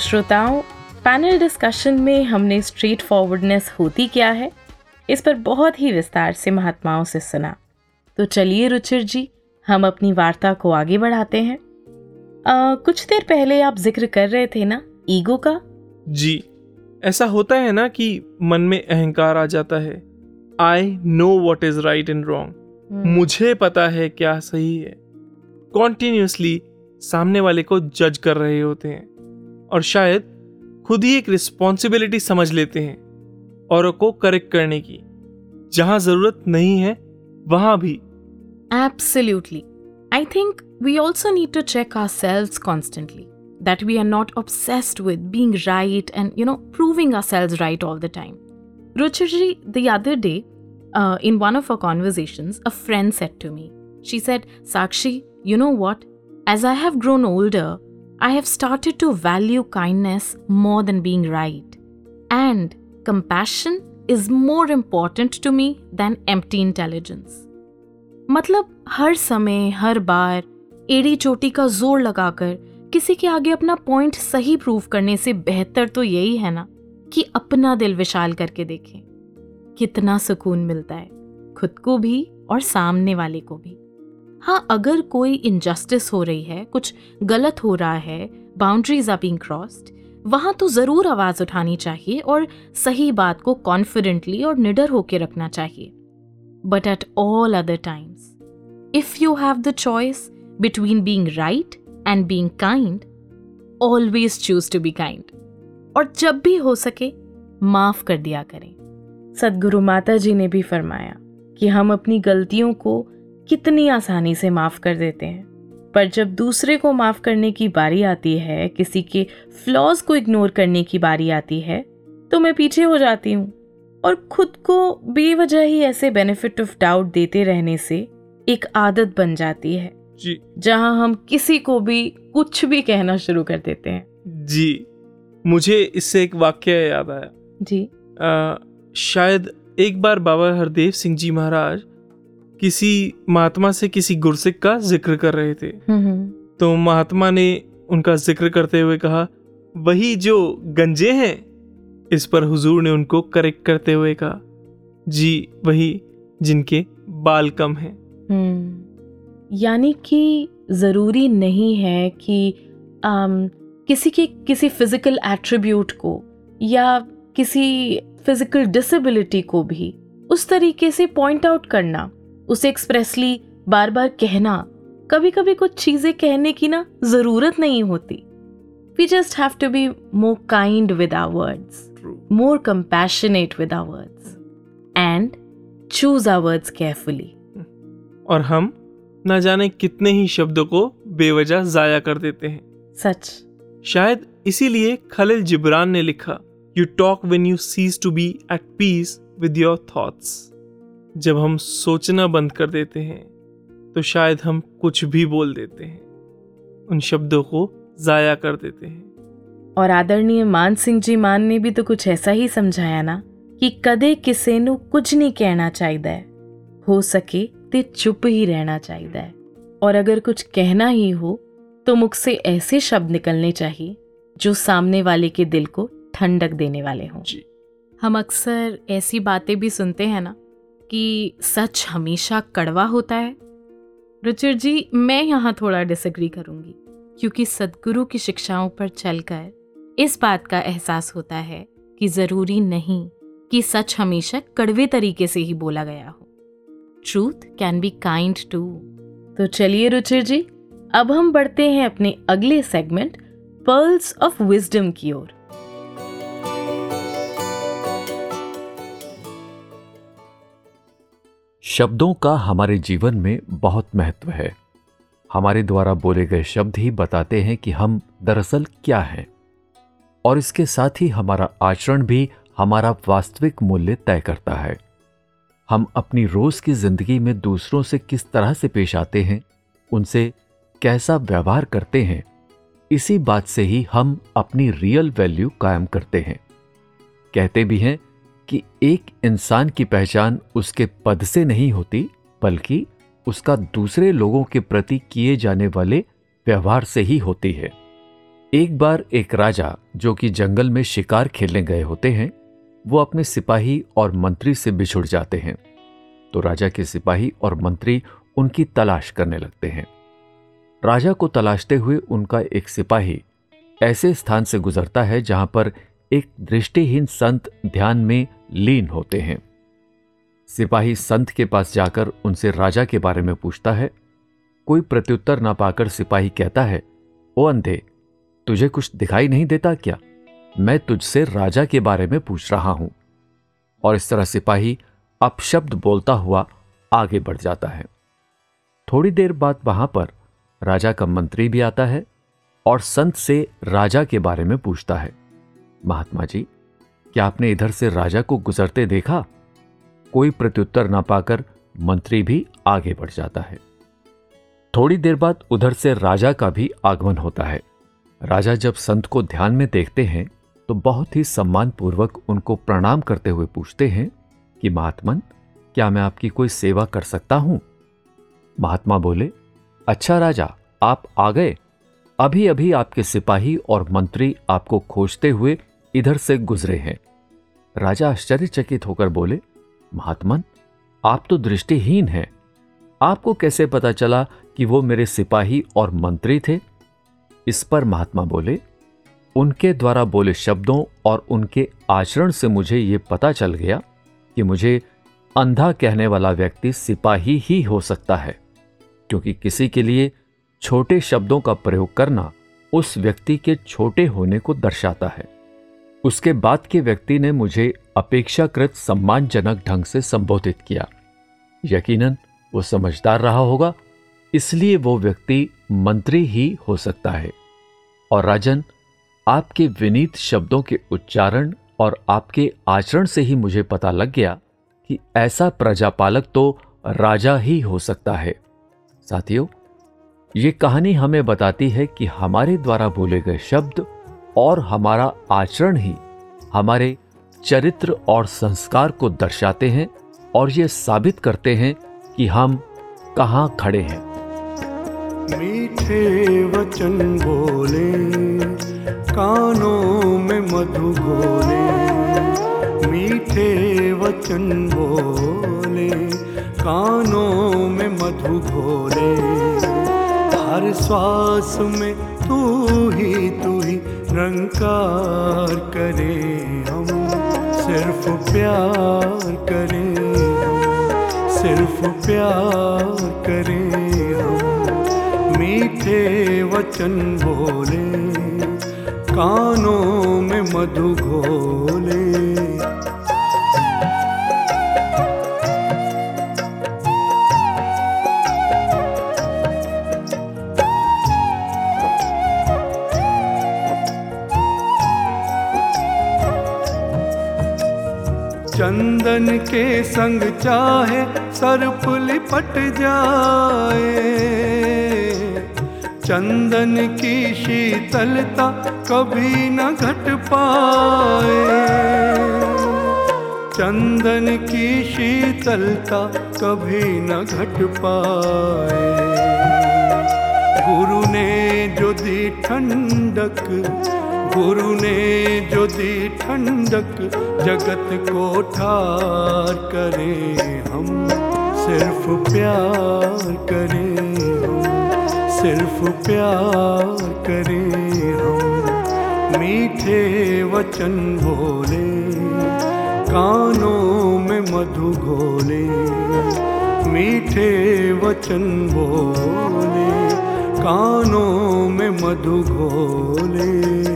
[0.09, 0.61] श्रोताओं
[1.05, 4.51] पैनल डिस्कशन में हमने स्ट्रेट फॉरवर्डनेस होती क्या है
[5.09, 7.55] इस पर बहुत ही विस्तार से महात्माओं से सुना।
[8.17, 9.29] तो चलिए रुचिर जी
[9.67, 14.47] हम अपनी वार्ता को आगे बढ़ाते हैं। अ, कुछ देर पहले आप ज़िक्र कर रहे
[14.47, 15.61] थे ना ईगो का?
[16.09, 16.43] जी
[17.03, 20.03] ऐसा होता है ना कि मन में अहंकार आ जाता है।
[20.59, 22.53] I know what is right and wrong
[22.91, 24.95] मुझे पता है क्या सही है।
[25.73, 26.61] कॉन्टिन्यूसली
[26.99, 29.18] सामने वाले को जज कर रहे होते हैं।
[29.71, 30.23] और शायद
[30.87, 32.97] खुद ही एक रिस्पॉन्सिबिलिटी समझ लेते हैं
[33.71, 34.99] और को करेक्ट करने की।
[35.73, 36.97] जहाँ ज़रूरत नहीं है,
[37.47, 37.91] वहाँ भी।
[38.73, 39.63] Absolutely
[40.13, 43.25] I think we also need to check ourselves constantly
[43.63, 47.99] that we are not obsessed with being right and you know proving ourselves right all
[47.99, 48.37] the time
[48.97, 50.35] Ruchi ji the other day
[51.27, 53.69] in one of a conversation a friend said to me
[54.05, 56.03] she said Sakshi you know what
[56.49, 57.88] as I have grown older
[58.21, 61.77] I have started to value kindness more than being right.
[62.29, 67.45] And compassion is more important to me than empty intelligence.
[68.31, 70.43] मतलब हर समय हर बार
[70.91, 72.55] एड़ी चोटी का ज़ोर लगाकर
[72.93, 76.67] किसी के आगे अपना पॉइंट सही प्रूव करने से बेहतर तो यही है ना
[77.13, 78.99] कि अपना दिल विशाल करके देखें
[79.77, 81.07] कितना सुकून मिलता है
[81.57, 83.77] खुद को भी और सामने वाले को भी
[84.43, 89.39] हाँ अगर कोई इनजस्टिस हो रही है, कुछ गलत हो रहा है बाउंड्रीज आर बीइंग
[89.39, 89.97] क्रॉस्ड
[90.27, 95.47] वहाँ तो ज़रूर आवाज़ उठानी चाहिए और सही बात को कॉन्फिडेंटली और निडर होकर रखना
[95.47, 95.91] चाहिए।
[96.65, 98.35] But at all other times
[98.95, 100.29] if you have the choice
[100.61, 101.75] between being right
[102.07, 103.05] and being kind
[103.81, 105.31] always choose to be kind
[105.97, 107.11] और जब भी हो सके,
[107.63, 111.15] माफ़ कर दिया करें। सदगुरु माता जी ने भी फरमाया
[111.57, 113.05] कि हम अपनी गलतियों को
[113.49, 115.47] कितनी आसानी से माफ़ कर देते हैं।
[115.95, 119.27] पर जब दूसरे को माफ़ करने की बारी आती है किसी के
[119.63, 121.81] फ्लॉज को इग्नोर करने की बारी आती है
[122.31, 123.51] तो मैं पीछे हो जाती हूँ।
[124.03, 127.97] और खुद को बेवजह ही ऐसे बेनिफिट ऑफ़ डाउट देते रहने से
[128.49, 133.43] एक आदत बन जाती है। जी। जहाँ हम किसी को भी कुछ भी कहना शुरू
[133.43, 134.85] कर देते हैं। जी।
[135.45, 137.29] मुझे इससे एक वाक्य याद आया।
[137.61, 137.83] जी।
[138.21, 138.55] आ,
[138.95, 141.83] शायद एक बार बाबा हरदेव सिंह जी महाराज
[142.59, 146.27] किसी महात्मा से किसी गुरसिक का ज़िक्र कर रहे थे। हम्म हम्म।
[146.59, 149.27] तो महात्मा ने उनका ज़िक्र करते हुए कहा
[149.75, 150.37] वही जो
[150.77, 151.35] गंजे हैं
[152.11, 154.39] इस पर हुजूर ने उनको करेक्ट करते हुए कहा।
[155.07, 156.01] जी वही
[156.41, 157.91] जिनके बाल कम हैं।
[158.29, 162.49] हम्म। यानी कि ज़रूरी नहीं है कि
[163.03, 163.47] अम,
[163.87, 166.21] किसी के किसी फ़िज़िकल एट्रीब्यूट को
[166.61, 166.99] या
[167.35, 169.93] किसी फ़िज़िकल डिसेबिलिटी को भी
[170.29, 172.09] उस तरीके से पॉइंट आउट करना।
[172.49, 174.65] उसे एक्सप्रेसली बार बार कहना
[175.11, 178.23] कभी कभी कुछ चीज़ें कहने की ना ज़रूरत नहीं होती।
[178.97, 181.89] We just have to be more kind with our words
[182.31, 184.37] more compassionate with our words
[184.95, 185.37] and
[185.91, 187.27] choose our words carefully.
[188.27, 188.71] और हम
[189.25, 193.43] ना जाने कितने ही शब्दों को बेवजह जाया कर देते हैं। सच।
[193.85, 196.39] शायद इसीलिए खलिल जिब्रान ने लिखा
[196.77, 200.48] you talk when you cease to be at peace with your thoughts
[201.19, 203.27] जब हम सोचना बंद कर देते हैं
[203.95, 206.01] तो शायद हम कुछ भी बोल देते हैं।
[206.87, 209.09] उन शब्दों को जाया कर देते हैं।
[209.77, 213.23] और आदरणीय मान सिंह जी मान ने भी तो कुछ ऐसा ही समझाया ना
[213.59, 216.25] कि कदे किसे नु कुछ नहीं कहना चाहिए।
[216.87, 219.33] हो सके ते चुप ही रहना चाहिए।
[219.81, 221.39] और अगर कुछ कहना ही हो
[221.85, 223.97] तो मुख से ऐसे शब्द निकलने चाहिए
[224.37, 227.23] जो सामने वाले के दिल को ठंडक देने वाले हों।
[228.01, 230.35] हम अक्सर ऐसी बातें भी सुनते हैं ना
[230.91, 233.35] कि सच हमेशा कड़वा होता है?
[234.23, 236.75] रुचिर जी, मैं यहाँ थोड़ा डिसग्री करूँगी,
[237.19, 241.67] क्योंकि सदगुरु की शिक्षाओं पर चलकर इस बात का एहसास होता है
[241.99, 243.09] कि ज़रूरी नहीं
[243.51, 246.25] कि सच हमेशा कड़वे तरीके से ही बोला गया हो।
[247.05, 248.65] Truth can be kind too
[249.37, 250.41] तो चलिए रुचिर जी,
[250.95, 253.17] अब हम बढ़ते हैं अपने अगले सेगमेंट
[253.67, 255.31] पर्ल्स ऑफ़ विजडम की ओर।
[261.63, 264.51] शब्दों का हमारे जीवन में बहुत महत्व है।
[265.33, 269.25] हमारे द्वारा बोले गए शब्द ही बताते हैं कि हम दरअसल क्या हैं।
[270.25, 274.77] और इसके साथ ही हमारा आचरण भी हमारा वास्तविक मूल्य तय करता है।
[275.69, 279.41] हम अपनी रोज की ज़िंदगी में दूसरों से किस तरह से पेश आते हैं,
[279.91, 280.33] उनसे
[280.81, 282.23] कैसा व्यवहार करते हैं,
[282.91, 286.39] इसी बात से ही हम अपनी रियल वैल्यू कायम करते हैं।
[287.33, 287.97] कहते भी हैं
[288.49, 292.09] कि एक इंसान की पहचान उसके पद से नहीं होती,
[292.43, 292.87] बल्कि
[293.27, 296.03] उसका दूसरे लोगों के प्रति किए जाने वाले
[296.47, 297.71] व्यवहार से ही होती है।
[298.53, 302.31] एक बार एक राजा, जो कि जंगल में शिकार खेलने गए होते हैं,
[302.87, 305.55] वो अपने सिपाही और मंत्री से बिछुड़ जाते हैं।
[306.33, 308.03] तो राजा के सिपाही और मंत्री
[308.37, 309.87] उनकी तलाश करने लगते हैं।
[310.85, 313.23] राजा को तलाशते हुए उनका एक सिपाही
[313.83, 315.71] ऐसे स्थान से गुजरता है जहाँ पर
[316.11, 319.49] एक दृष्टिहीन संत ध्यान में लीन होते हैं।
[320.47, 323.91] सिपाही संत के पास जाकर उनसे राजा के बारे में पूछता है।
[324.65, 326.83] कोई प्रत्युत्तर ना पाकर सिपाही कहता है,
[327.37, 327.83] ओ अंधे,
[328.47, 329.97] तुझे कुछ दिखाई नहीं देता क्या?
[330.59, 332.91] मैं तुझसे राजा के बारे में पूछ रहा हूँ।
[333.83, 334.79] और इस तरह सिपाही
[335.21, 336.47] अपशब्द बोलता हुआ
[336.93, 337.85] आगे बढ़ जाता है।
[338.93, 340.07] थोड़ी देर बाद वहाँ पर
[340.63, 342.05] राजा का मंत्री भी आता है
[342.65, 345.11] और संत से राजा के बारे में पूछता है।
[345.85, 346.47] महात्मा जी
[347.13, 349.25] क्या आपने इधर से राजा को गुजरते देखा?
[350.13, 351.43] कोई प्रत्युत्तर ना पाकर
[351.79, 353.57] मंत्री भी आगे बढ़ जाता है।
[354.73, 357.61] थोड़ी देर बाद उधर से राजा का भी आगमन होता है।
[358.21, 360.29] राजा जब संत को ध्यान में देखते हैं
[360.69, 364.09] तो बहुत ही सम्मानपूर्वक उनको प्रणाम करते हुए पूछते हैं
[364.61, 365.21] कि, महात्मन,
[365.75, 367.59] क्या मैं आपकी कोई सेवा कर सकता हूँ?
[368.59, 369.31] महात्मा बोले
[369.87, 371.55] अच्छा राजा, आप आ गए।
[372.19, 375.57] अभी अभी आपके सिपाही और मंत्री आपको खोजते हुए
[375.95, 376.97] इधर से गुजरे हैं।
[377.75, 379.39] राजा आश्चर्यचकित होकर बोले,
[379.93, 380.43] महात्मन,
[381.03, 382.27] आप तो दृष्टिहीन हैं।
[383.01, 384.23] आपको कैसे पता चला
[384.57, 386.59] कि वो मेरे सिपाही और मंत्री थे?
[387.47, 388.59] इस पर महात्मा बोले,
[389.35, 393.81] उनके द्वारा बोले शब्दों और उनके आचरण से मुझे ये पता चल गया
[394.37, 394.81] कि मुझे
[395.35, 398.39] अंधा कहने वाला व्यक्ति सिपाही ही हो सकता है,
[399.09, 400.11] क्योंकि किसी के लिए
[400.61, 402.31] छोटे शब्दों का प्रयोग करना
[402.73, 405.38] उस व्यक्ति के छोटे होने को दर्शाता है।
[406.03, 410.89] उसके बाद के व्यक्ति ने मुझे अपेक्षाकृत सम्मानजनक ढंग से संबोधित किया।
[411.65, 412.17] यकीनन,
[412.53, 413.73] वो समझदार रहा होगा,
[414.33, 417.31] इसलिए वो व्यक्ति मंत्री ही हो सकता है।
[418.11, 418.63] और राजन,
[419.27, 424.39] आपके विनीत शब्दों के उच्चारण और आपके आचरण से ही मुझे पता लग गया
[424.89, 428.35] कि ऐसा प्रजापालक तो राजा ही हो सकता है।
[429.09, 429.47] साथियों,
[430.35, 433.85] ये कहानी हमें बताती है कि हमारे द्वारा बोले गए शब्द
[434.37, 435.95] और हमारा आचरण ही
[436.53, 436.97] हमारे
[437.45, 439.87] चरित्र और संस्कार को दर्शाते हैं
[440.35, 441.73] और ये साबित करते हैं
[442.17, 442.59] कि हम
[443.17, 443.99] कहाँ खड़े हैं।
[445.39, 447.91] मीठे वचन बोले,
[449.13, 451.67] कानों में मधु घोले
[452.87, 455.89] मीठे वचन बोले,
[456.61, 459.09] कानों में मधु घोले
[460.59, 461.95] हर श्वास में
[462.27, 462.37] तू
[462.89, 463.75] ही तू ही
[464.11, 466.15] रंकार करे
[466.69, 466.85] हम।
[467.53, 469.95] सिर्फ़ प्यार करें
[471.29, 473.71] सिर्फ़ प्यार करें
[474.13, 477.87] हम। मीठे वचन बोले,
[479.15, 482.48] कानों में मधु घोले।
[498.59, 504.03] चंदन के संग चाहे सर्प लिपट जाए।
[506.05, 508.49] चंदन की शीतलता
[508.91, 511.39] कभी न घट पाए।
[513.57, 518.89] चंदन की शीतलता कभी न घट पाए।
[520.67, 523.43] गुरु ने जो दी ठंडक
[524.29, 524.97] गुरु ने
[525.53, 526.99] जो दी ठंडक
[527.45, 530.85] जगत को ठार करें हम,
[531.55, 533.97] सिर्फ़ प्यार करें
[534.43, 534.61] हम,
[535.41, 540.01] सिर्फ़ प्यार करें हम। मीठे
[540.43, 541.87] वचन बोले,
[543.11, 545.63] कानों में मधु घोले।
[546.89, 547.49] मीठे
[547.93, 549.89] वचन बोले,
[550.63, 553.88] कानों में मधु घोले।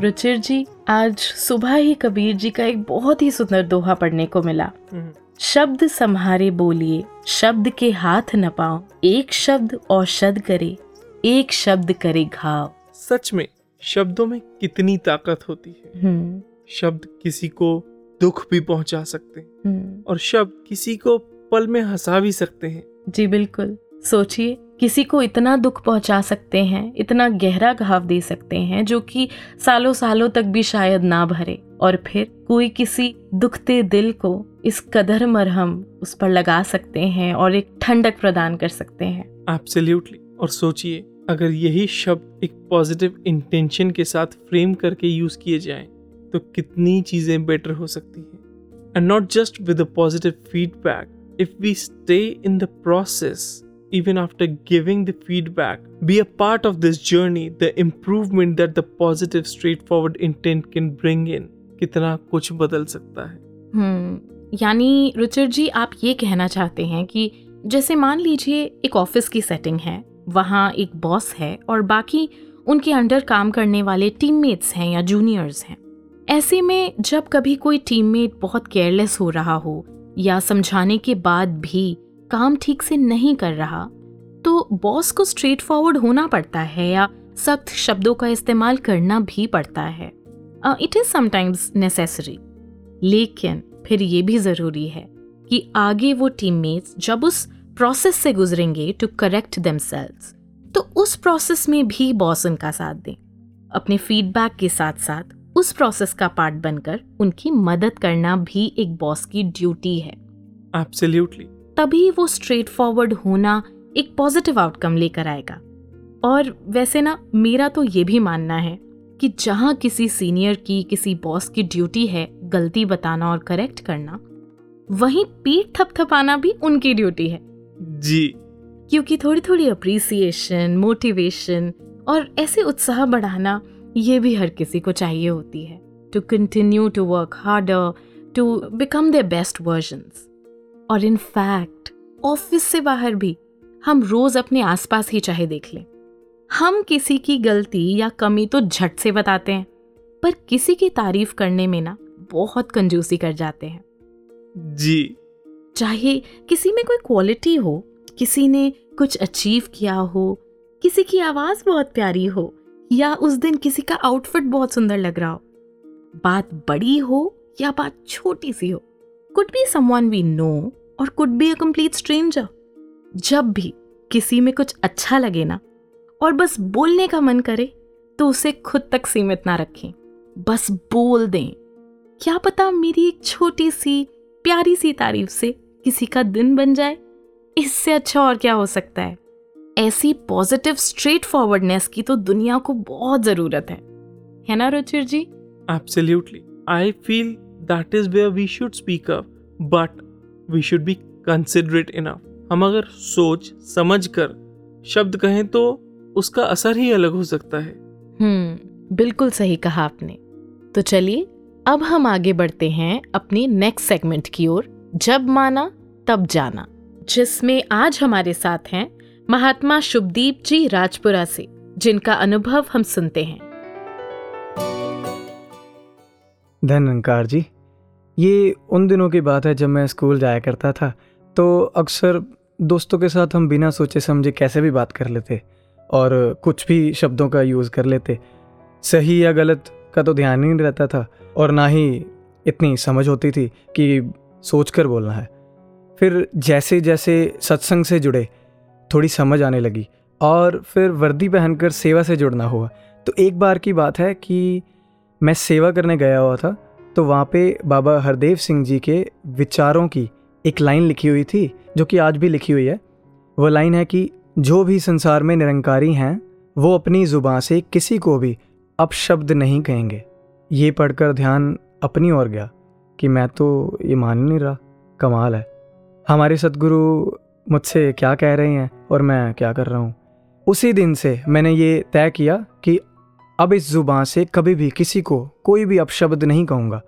[0.00, 4.42] रुचिर जी आज सुबह ही कबीर जी का एक बहुत ही सुंदर दोहा पढ़ने को
[4.42, 4.72] मिला।
[5.40, 10.76] शब्द संहारे बोलिए शब्द के हाथ न पाओ एक शब्द औषध करे
[11.24, 13.48] एक शब्द करे घाव। सच में
[13.80, 17.84] शब्दों में कितनी ताकत होती है। हम्म। शब्द किसी को
[18.20, 21.18] दुख भी पहुँचा सकते हैं हम्म। और शब्द किसी को
[21.52, 26.64] पल में हंसा भी सकते हैं। जी बिल्कुल सोचिए। किसी को इतना दुख पहुँचा सकते
[26.64, 29.28] हैं, इतना गहरा घाव दे सकते हैं, जो कि
[29.64, 34.80] सालों सालों तक भी शायद ना भरे। और फिर कोई किसी दुखते दिल को इस
[34.94, 40.18] कदर मरहम उस पर लगा सकते हैं और एक ठंडक प्रदान कर सकते हैं। एब्सोल्युटली
[40.40, 45.86] और सोचिए, अगर यही शब्द एक पॉजिटिव इंटेंशन के साथ फ्रेम करके यूज़ किए जाएँ
[46.32, 51.74] तो कितनी चीज़ें बेटर हो सकती हैं। And not just with positive feedback if we
[51.74, 53.64] stay in the process
[53.94, 58.84] even after giving the feedback, be a part of this journey, the improvement that the
[59.02, 61.42] positive, straightforward intent can bring in.
[61.80, 63.38] कितना कुछ बदल सकता है।
[63.74, 64.20] हम्म
[64.62, 67.32] यानी रुचिर जी, आप ये कहना चाहते हैं कि
[67.66, 72.28] जैसे मान लीजिए एक ऑफ़िस की सेटिंग है, वहाँ एक बॉस है और बाकी
[72.66, 75.76] उनके अंडर काम करने वाले टीममेट्स हैं या जूनियर्स हैं।
[76.28, 79.86] ऐसे में जब कभी कोई टीममेट बहुत केयरलेस हो रहा हो
[80.18, 81.98] या समझाने के बाद भी
[82.30, 83.84] काम ठीक से नहीं कर रहा
[84.44, 89.46] तो बॉस को स्ट्रेट फॉरवर्ड होना पड़ता है या सख्त शब्दों का इस्तेमाल करना भी
[89.46, 90.12] पड़ता है।
[90.80, 92.38] इट इज़ समटाइम्स नेसेसरी
[93.02, 95.06] लेकिन फिर ये भी ज़रूरी है
[95.48, 97.44] कि आगे वो टीममेट्स जब उस
[97.76, 100.34] प्रोसेस से गुजरेंगे टू करेक्ट देमसेल्व्स
[100.74, 103.14] तो उस प्रोसेस में भी बॉस उनका साथ दें।
[103.74, 108.94] अपने फीडबैक के साथ साथ उस प्रोसेस का पार्ट बनकर उनकी मदद करना भी एक
[108.96, 110.12] बॉस की ड्यूटी है।
[110.76, 111.46] एब्सोल्युटली
[111.76, 113.62] तभी वो स्ट्रेट फॉरवर्ड होना
[113.96, 115.60] एक पॉजिटिव आउटकम लेकर आएगा।
[116.24, 118.78] और वैसे ना मेरा तो ये भी मानना है
[119.20, 124.18] कि जहाँ किसी सीनियर की किसी बॉस की ड्यूटी है गलती बताना और करेक्ट करना
[124.90, 127.40] वहीं पीठ थपथपाना भी उनकी ड्यूटी है।
[128.00, 128.26] जी।
[128.90, 131.72] क्योंकि थोड़ी थोड़ी अप्रिसिएशन मोटिवेशन
[132.08, 133.60] और ऐसे उत्साह बढ़ाना
[133.96, 135.80] ये भी हर किसी को चाहिए होती है।
[136.12, 137.92] To continue to work harder
[138.34, 140.26] to become the best versions
[140.90, 141.92] और इन फैक्ट
[142.24, 143.36] ऑफ़िस से बाहर भी
[143.84, 145.84] हम रोज अपने आसपास ही चाहे देख लें।
[146.50, 149.66] हम किसी की गलती या कमी तो झट से बताते हैं
[150.22, 151.96] पर किसी की तारीफ़ करने में ना
[152.32, 153.84] बहुत कंजूसी कर जाते हैं।
[154.76, 155.16] जी।
[155.76, 156.18] चाहे
[156.48, 157.84] किसी में कोई क्वालिटी हो
[158.18, 160.38] किसी ने कुछ अचीव किया हो
[160.82, 162.54] किसी की आवाज़ बहुत प्यारी हो
[162.92, 165.40] या उस दिन किसी का आउटफिट बहुत सुंदर लग रहा हो
[166.24, 168.82] बात बड़ी हो या बात छोटी सी हो
[169.34, 172.48] could be someone we know और could be a complete stranger
[173.16, 173.72] जब भी
[174.12, 175.58] किसी में कुछ अच्छा लगे ना,
[176.22, 177.66] और बस बोलने का मन करे
[178.18, 179.92] तो उसे खुद तक सीमित ना रखें।
[180.38, 181.52] बस बोल दें।
[182.20, 184.04] क्या पता मेरी एक छोटी सी,
[184.44, 185.52] प्यारी सी तारीफ़ से
[185.84, 186.98] किसी का दिन बन जाए।
[187.58, 189.16] इससे अच्छा और क्या हो सकता है?
[189.78, 193.76] ऐसी पॉजिटिव स्ट्रेट फॉरवर्डनेस की तो दुनिया को बहुत ज़रूरत है।
[194.48, 195.20] है ना, Ruchir ji?
[195.70, 199.26] Absolutely I feel that is where we should speak up
[199.62, 200.09] but
[200.50, 200.94] we should be
[201.26, 204.28] considerate enough हम अगर सोच समझ कर
[204.86, 205.80] शब्द कहें तो
[206.16, 207.72] उसका असर ही अलग हो सकता है।
[208.20, 208.58] हम्म
[208.96, 210.12] बिल्कुल सही कहा आपने।
[210.74, 211.26] तो चलिए
[211.66, 215.70] अब हम आगे बढ़ते हैं अपने नेक्स्ट सेगमेंट की ओर। जब माना
[216.06, 216.66] तब जाना।
[217.08, 218.98] जिसमें आज हमारे साथ हैं
[219.30, 221.46] महात्मा शुभदीप जी राजपुरा से
[221.78, 223.38] जिनका अनुभव हम सुनते हैं।
[226.64, 227.46] धनंकार जी
[228.20, 230.92] ये उन दिनों की बात है जब मैं स्कूल जाया करता था
[231.36, 232.20] तो अक्सर
[232.62, 235.40] दोस्तों के साथ हम बिना सोचे समझे कैसे भी बात कर लेते
[235.90, 238.18] और कुछ भी शब्दों का यूज़ कर लेते।
[238.82, 239.64] सही या गलत
[239.94, 241.06] का तो ध्यान ही नहीं रहता था
[241.36, 242.04] और ना ही
[242.46, 243.46] इतनी समझ होती थी
[243.76, 244.12] कि
[244.44, 245.28] सोच कर बोलना है।
[245.98, 248.28] फिर जैसे जैसे सत्संग से जुड़े,
[248.90, 249.88] थोड़ी समझ आने लगी
[250.20, 252.68] और फिर वर्दी पहनकर सेवा से जुड़ना हुआ।
[253.06, 254.62] तो एक बार की बात है कि
[255.22, 256.56] मैं सेवा करने गया हुआ था
[256.96, 260.10] तो वहाँ पे बाबा हरदेव सिंह जी के विचारों की
[260.46, 262.80] एक लाइन लिखी हुई थी, जो कि आज भी लिखी हुई है।
[263.38, 266.22] वो लाइन है कि जो भी संसार में निरंकारी हैं,
[266.58, 268.38] वो अपनी ज़ुबान से किसी को भी
[268.78, 270.04] अपशब्द नहीं कहेंगे।
[270.52, 272.50] ये पढ़कर ध्यान अपनी ओर गया
[272.98, 274.56] कि मैं तो ये मान नहीं रहा,
[275.00, 275.46] कमाल है।
[276.08, 277.10] हमारे सदगुरु
[277.50, 279.94] मुझसे क्या कह रहे हैं और मैं क्या कर रहा हूँ?
[280.46, 282.80] उसी दिन से मैंने ये तय किया कि
[283.40, 286.80] अब इस ज़ुबान से कभी भी किसी को कोई भी अपशब्द नहीं कहूँगा।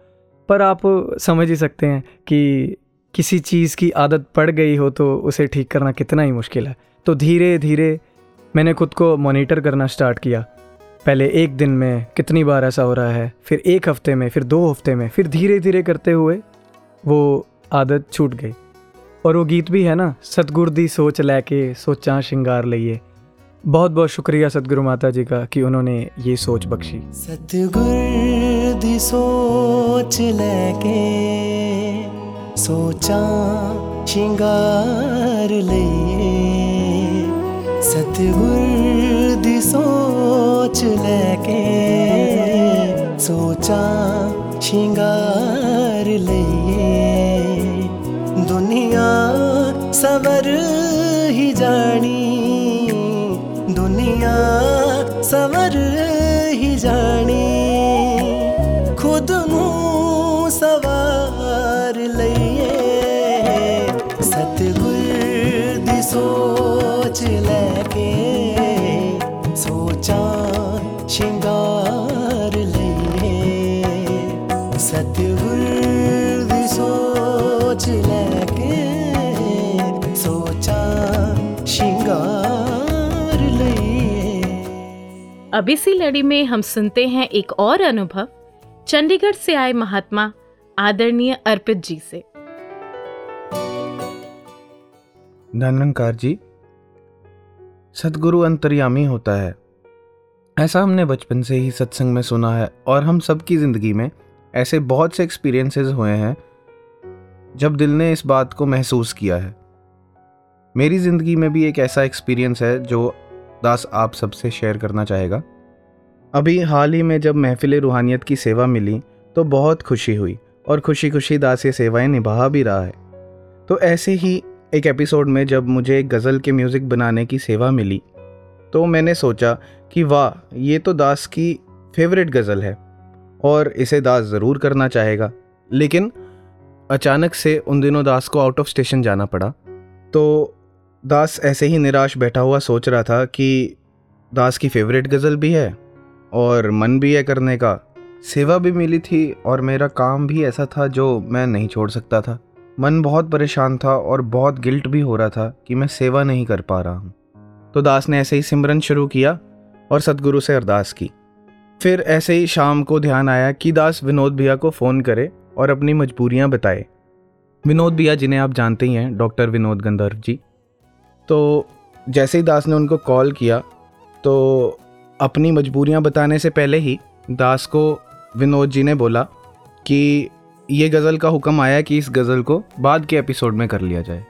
[0.49, 0.81] पर आप
[1.21, 2.77] समझ ही सकते हैं कि
[3.15, 6.75] किसी चीज़ की आदत पड़ गई हो तो उसे ठीक करना कितना ही मुश्किल है।
[7.07, 7.99] तो धीरे धीरे
[8.55, 10.45] मैंने खुद को मॉनिटर करना स्टार्ट किया।
[11.07, 14.45] पहले एक दिन में कितनी बार ऐसा हो रहा है, फिर एक हफ़्ते में, फिर
[14.45, 16.39] दो हफ़्ते में, फिर धीरे धीरे करते हुए
[17.05, 18.53] वो आदत छूट गई।
[19.25, 23.01] और वो गीत भी है ना, सतगुर दी सोच लैके, सोचा श्रृंगार लइए।
[23.67, 30.19] बहुत बहुत शुक्रिया सतगुरु माता जी का कि उन्होंने ये सोच बख्शी। सतगुर दी सोच
[30.21, 31.03] लैके
[32.57, 33.21] सोचा,
[34.09, 36.33] श्रृंगार लइए
[37.83, 41.63] सतगुर दी सोच लैके
[43.19, 43.81] सोचा,
[44.61, 46.91] श्रृंगार लइए
[48.49, 49.07] दुनिया
[49.93, 50.51] सवर
[51.31, 52.22] ही जानी
[55.33, 55.77] सवर
[56.61, 57.45] ही जानी
[59.03, 62.81] खुद मुँह सवार लइए
[64.31, 64.99] सतगुर
[65.87, 68.11] दी सोच लैके
[69.63, 70.21] सोचा
[71.15, 73.33] श्रृंगार लइए
[74.89, 75.65] सतगुर
[76.53, 78.22] दी सोच लैके
[85.53, 88.29] अब इसी लड़ी में हम सुनते हैं एक और अनुभव,
[88.89, 90.33] चंडीगढ़ से आए महात्मा
[90.79, 92.23] आदरणीय अर्पित जी से।
[95.55, 96.39] नंदनकार जी,
[97.95, 99.55] सदगुरु अंतर्यामी होता है।
[100.57, 104.11] ऐसा हमने बचपन से ही सत्संग में सुना है और हम सबकी ज़िंदगी में
[104.55, 106.37] ऐसे बहुत से एक्सपीरियंसेस हुए हैं,
[107.57, 109.55] जब दिल ने इस बात को महसूस किया है।
[110.75, 113.15] मेरी ज़िंदगी में भी एक ऐसा एक्सपीरियंस है जो
[113.63, 115.43] दास आप सबसे शेयर करना चाहेगा?
[116.35, 119.01] अभी हाल ही में जब महफिल रूहानियत की सेवा मिली
[119.37, 120.39] तो बहुत खुशी हुई
[120.69, 122.93] और खुशी खुशी दास ये सेवाएँ निभा भी रहा है।
[123.69, 124.43] तो ऐसे ही
[124.75, 128.01] एक एपिसोड में जब मुझे एक गज़ल के म्यूज़िक बनाने की सेवा मिली
[128.73, 129.53] तो मैंने सोचा
[129.93, 131.53] कि वाह, ये तो दास की
[131.97, 132.77] फेवरेट गज़ल है
[133.45, 135.31] और इसे दास ज़रूर करना चाहेगा।
[135.71, 136.13] लेकिन
[136.91, 139.49] अचानक से उन दिनों दास को आउट ऑफ़ स्टेशन जाना पड़ा
[140.15, 140.55] तो
[141.07, 143.77] दास ऐसे ही निराश बैठा हुआ सोच रहा था कि
[144.35, 145.77] दास की फेवरेट गज़ल भी है
[146.33, 147.95] और मन भी है करने का।
[148.35, 152.21] सेवा भी मिली थी और मेरा काम भी ऐसा था जो मैं नहीं छोड़ सकता
[152.21, 152.39] था।
[152.81, 156.47] मन बहुत परेशान था और बहुत गिल्ट भी हो रहा था कि मैं सेवा नहीं
[156.47, 157.15] कर पा रहा हूँ।
[157.75, 159.39] तो दास ने ऐसे ही सिमरन शुरू किया
[159.93, 161.11] और सतगुरु से अरदास की।
[161.83, 165.71] फिर ऐसे ही शाम को ध्यान आया कि दास विनोद भैया को फ़ोन करे और
[165.71, 166.87] अपनी मजबूरियाँ बताए।
[167.67, 170.41] विनोद भैया जिन्हें आप जानते ही हैं, डॉक्टर विनोद गंधर्व जी।
[171.29, 171.67] तो
[172.09, 173.63] जैसे ही दास ने उनको कॉल किया
[174.25, 174.79] तो
[175.21, 176.99] अपनी मजबूरियाँ बताने से पहले ही
[177.31, 178.01] दास को
[178.37, 179.23] विनोद जी ने बोला
[179.87, 180.31] कि
[180.71, 184.03] ये गज़ल का हुक्म आया कि इस गज़ल को बाद के एपिसोड में कर लिया
[184.03, 184.25] जाए।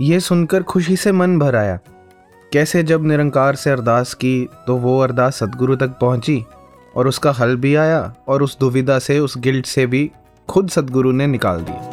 [0.00, 1.78] ये सुनकर खुशी से मन भर आया।
[2.52, 6.44] कैसे जब निरंकार से अरदास की तो वो अरदास सदगुरु तक पहुँची
[6.96, 10.10] और उसका हल भी आया और उस दुविधा से, उस गिल्ट से भी
[10.48, 11.92] खुद सदगुरु ने निकाल दिया।